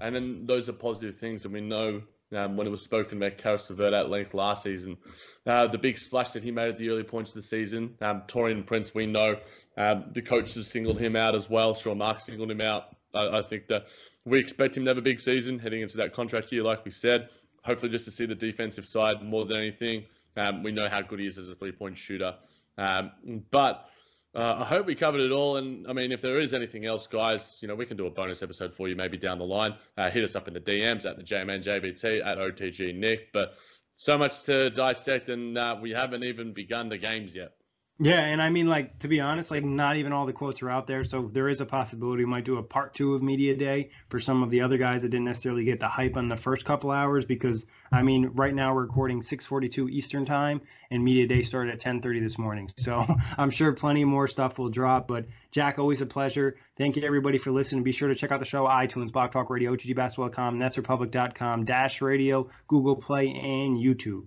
And 0.00 0.14
then 0.14 0.46
those 0.46 0.68
are 0.68 0.72
positive 0.72 1.18
things, 1.18 1.44
and 1.44 1.52
we 1.54 1.60
know 1.60 2.02
um, 2.32 2.56
when 2.56 2.66
it 2.66 2.70
was 2.70 2.82
spoken 2.82 3.18
about 3.18 3.38
Caris 3.38 3.68
LeVert 3.70 3.94
at 3.94 4.10
length 4.10 4.34
last 4.34 4.62
season, 4.62 4.98
uh, 5.46 5.66
the 5.66 5.78
big 5.78 5.98
splash 5.98 6.30
that 6.30 6.42
he 6.42 6.50
made 6.50 6.68
at 6.68 6.76
the 6.76 6.90
early 6.90 7.02
points 7.02 7.30
of 7.30 7.36
the 7.36 7.42
season. 7.42 7.96
Um, 8.00 8.22
Taurean 8.28 8.66
Prince, 8.66 8.94
we 8.94 9.06
know 9.06 9.36
um, 9.76 10.10
the 10.12 10.22
coaches 10.22 10.70
singled 10.70 10.98
him 10.98 11.16
out 11.16 11.34
as 11.34 11.48
well. 11.48 11.74
Sean 11.74 11.98
Marks 11.98 12.26
singled 12.26 12.50
him 12.50 12.60
out. 12.60 12.96
I, 13.14 13.38
I 13.38 13.42
think 13.42 13.68
that 13.68 13.86
we 14.28 14.38
expect 14.38 14.76
him 14.76 14.84
to 14.84 14.90
have 14.90 14.98
a 14.98 15.02
big 15.02 15.20
season 15.20 15.58
heading 15.58 15.82
into 15.82 15.96
that 15.98 16.12
contract 16.12 16.52
year, 16.52 16.62
like 16.62 16.84
we 16.84 16.90
said. 16.90 17.28
Hopefully, 17.64 17.90
just 17.90 18.04
to 18.04 18.10
see 18.10 18.26
the 18.26 18.34
defensive 18.34 18.86
side 18.86 19.22
more 19.22 19.44
than 19.44 19.56
anything. 19.58 20.04
Um, 20.36 20.62
we 20.62 20.72
know 20.72 20.88
how 20.88 21.02
good 21.02 21.18
he 21.18 21.26
is 21.26 21.38
as 21.38 21.48
a 21.48 21.54
three 21.54 21.72
point 21.72 21.98
shooter. 21.98 22.36
Um, 22.76 23.10
but 23.50 23.88
Uh, 24.34 24.56
I 24.60 24.64
hope 24.64 24.86
we 24.86 24.94
covered 24.94 25.22
it 25.22 25.32
all. 25.32 25.56
And 25.56 25.86
I 25.88 25.92
mean, 25.94 26.12
if 26.12 26.20
there 26.20 26.38
is 26.38 26.52
anything 26.52 26.84
else, 26.84 27.06
guys, 27.06 27.58
you 27.62 27.66
know, 27.66 27.74
we 27.74 27.86
can 27.86 27.96
do 27.96 28.06
a 28.06 28.10
bonus 28.10 28.42
episode 28.42 28.74
for 28.74 28.86
you 28.86 28.94
maybe 28.94 29.16
down 29.16 29.38
the 29.38 29.44
line. 29.44 29.74
Uh, 29.96 30.10
hit 30.10 30.22
us 30.22 30.36
up 30.36 30.46
in 30.46 30.54
the 30.54 30.60
DMs 30.60 31.06
at 31.06 31.16
the 31.16 31.22
JMNJBT 31.22 32.24
at 32.24 32.38
OTG 32.38 32.94
Nick. 32.94 33.32
But 33.32 33.54
so 33.94 34.18
much 34.18 34.44
to 34.44 34.70
dissect, 34.70 35.28
and 35.28 35.56
uh, 35.56 35.76
we 35.80 35.90
haven't 35.90 36.24
even 36.24 36.52
begun 36.52 36.88
the 36.88 36.98
games 36.98 37.34
yet. 37.34 37.52
Yeah, 38.00 38.20
and 38.20 38.40
I 38.40 38.48
mean, 38.48 38.68
like 38.68 39.00
to 39.00 39.08
be 39.08 39.18
honest, 39.18 39.50
like 39.50 39.64
not 39.64 39.96
even 39.96 40.12
all 40.12 40.24
the 40.24 40.32
quotes 40.32 40.62
are 40.62 40.70
out 40.70 40.86
there, 40.86 41.02
so 41.04 41.28
there 41.32 41.48
is 41.48 41.60
a 41.60 41.66
possibility 41.66 42.24
we 42.24 42.30
might 42.30 42.44
do 42.44 42.56
a 42.56 42.62
part 42.62 42.94
two 42.94 43.14
of 43.14 43.22
media 43.24 43.56
day 43.56 43.90
for 44.08 44.20
some 44.20 44.44
of 44.44 44.50
the 44.50 44.60
other 44.60 44.78
guys 44.78 45.02
that 45.02 45.08
didn't 45.08 45.24
necessarily 45.24 45.64
get 45.64 45.80
the 45.80 45.88
hype 45.88 46.16
on 46.16 46.28
the 46.28 46.36
first 46.36 46.64
couple 46.64 46.92
hours. 46.92 47.24
Because 47.24 47.66
I 47.90 48.02
mean, 48.02 48.30
right 48.34 48.54
now 48.54 48.72
we're 48.72 48.82
recording 48.82 49.20
6:42 49.20 49.90
Eastern 49.90 50.26
time, 50.26 50.60
and 50.92 51.02
media 51.02 51.26
day 51.26 51.42
started 51.42 51.74
at 51.74 51.80
10:30 51.80 52.22
this 52.22 52.38
morning. 52.38 52.70
So 52.76 53.04
I'm 53.36 53.50
sure 53.50 53.72
plenty 53.72 54.04
more 54.04 54.28
stuff 54.28 54.58
will 54.60 54.70
drop. 54.70 55.08
But 55.08 55.26
Jack, 55.50 55.80
always 55.80 56.00
a 56.00 56.06
pleasure. 56.06 56.54
Thank 56.76 56.94
you 56.94 57.02
everybody 57.02 57.38
for 57.38 57.50
listening. 57.50 57.82
Be 57.82 57.90
sure 57.90 58.08
to 58.08 58.14
check 58.14 58.30
out 58.30 58.38
the 58.38 58.46
show 58.46 58.64
iTunes, 58.66 59.10
Blog 59.10 59.32
Talk 59.32 59.50
Radio, 59.50 59.74
OTGBasketball.com, 59.74 60.60
NetsRepublic.com, 60.60 61.64
Dash 61.64 62.00
Radio, 62.00 62.48
Google 62.68 62.94
Play, 62.94 63.26
and 63.26 63.76
YouTube. 63.76 64.26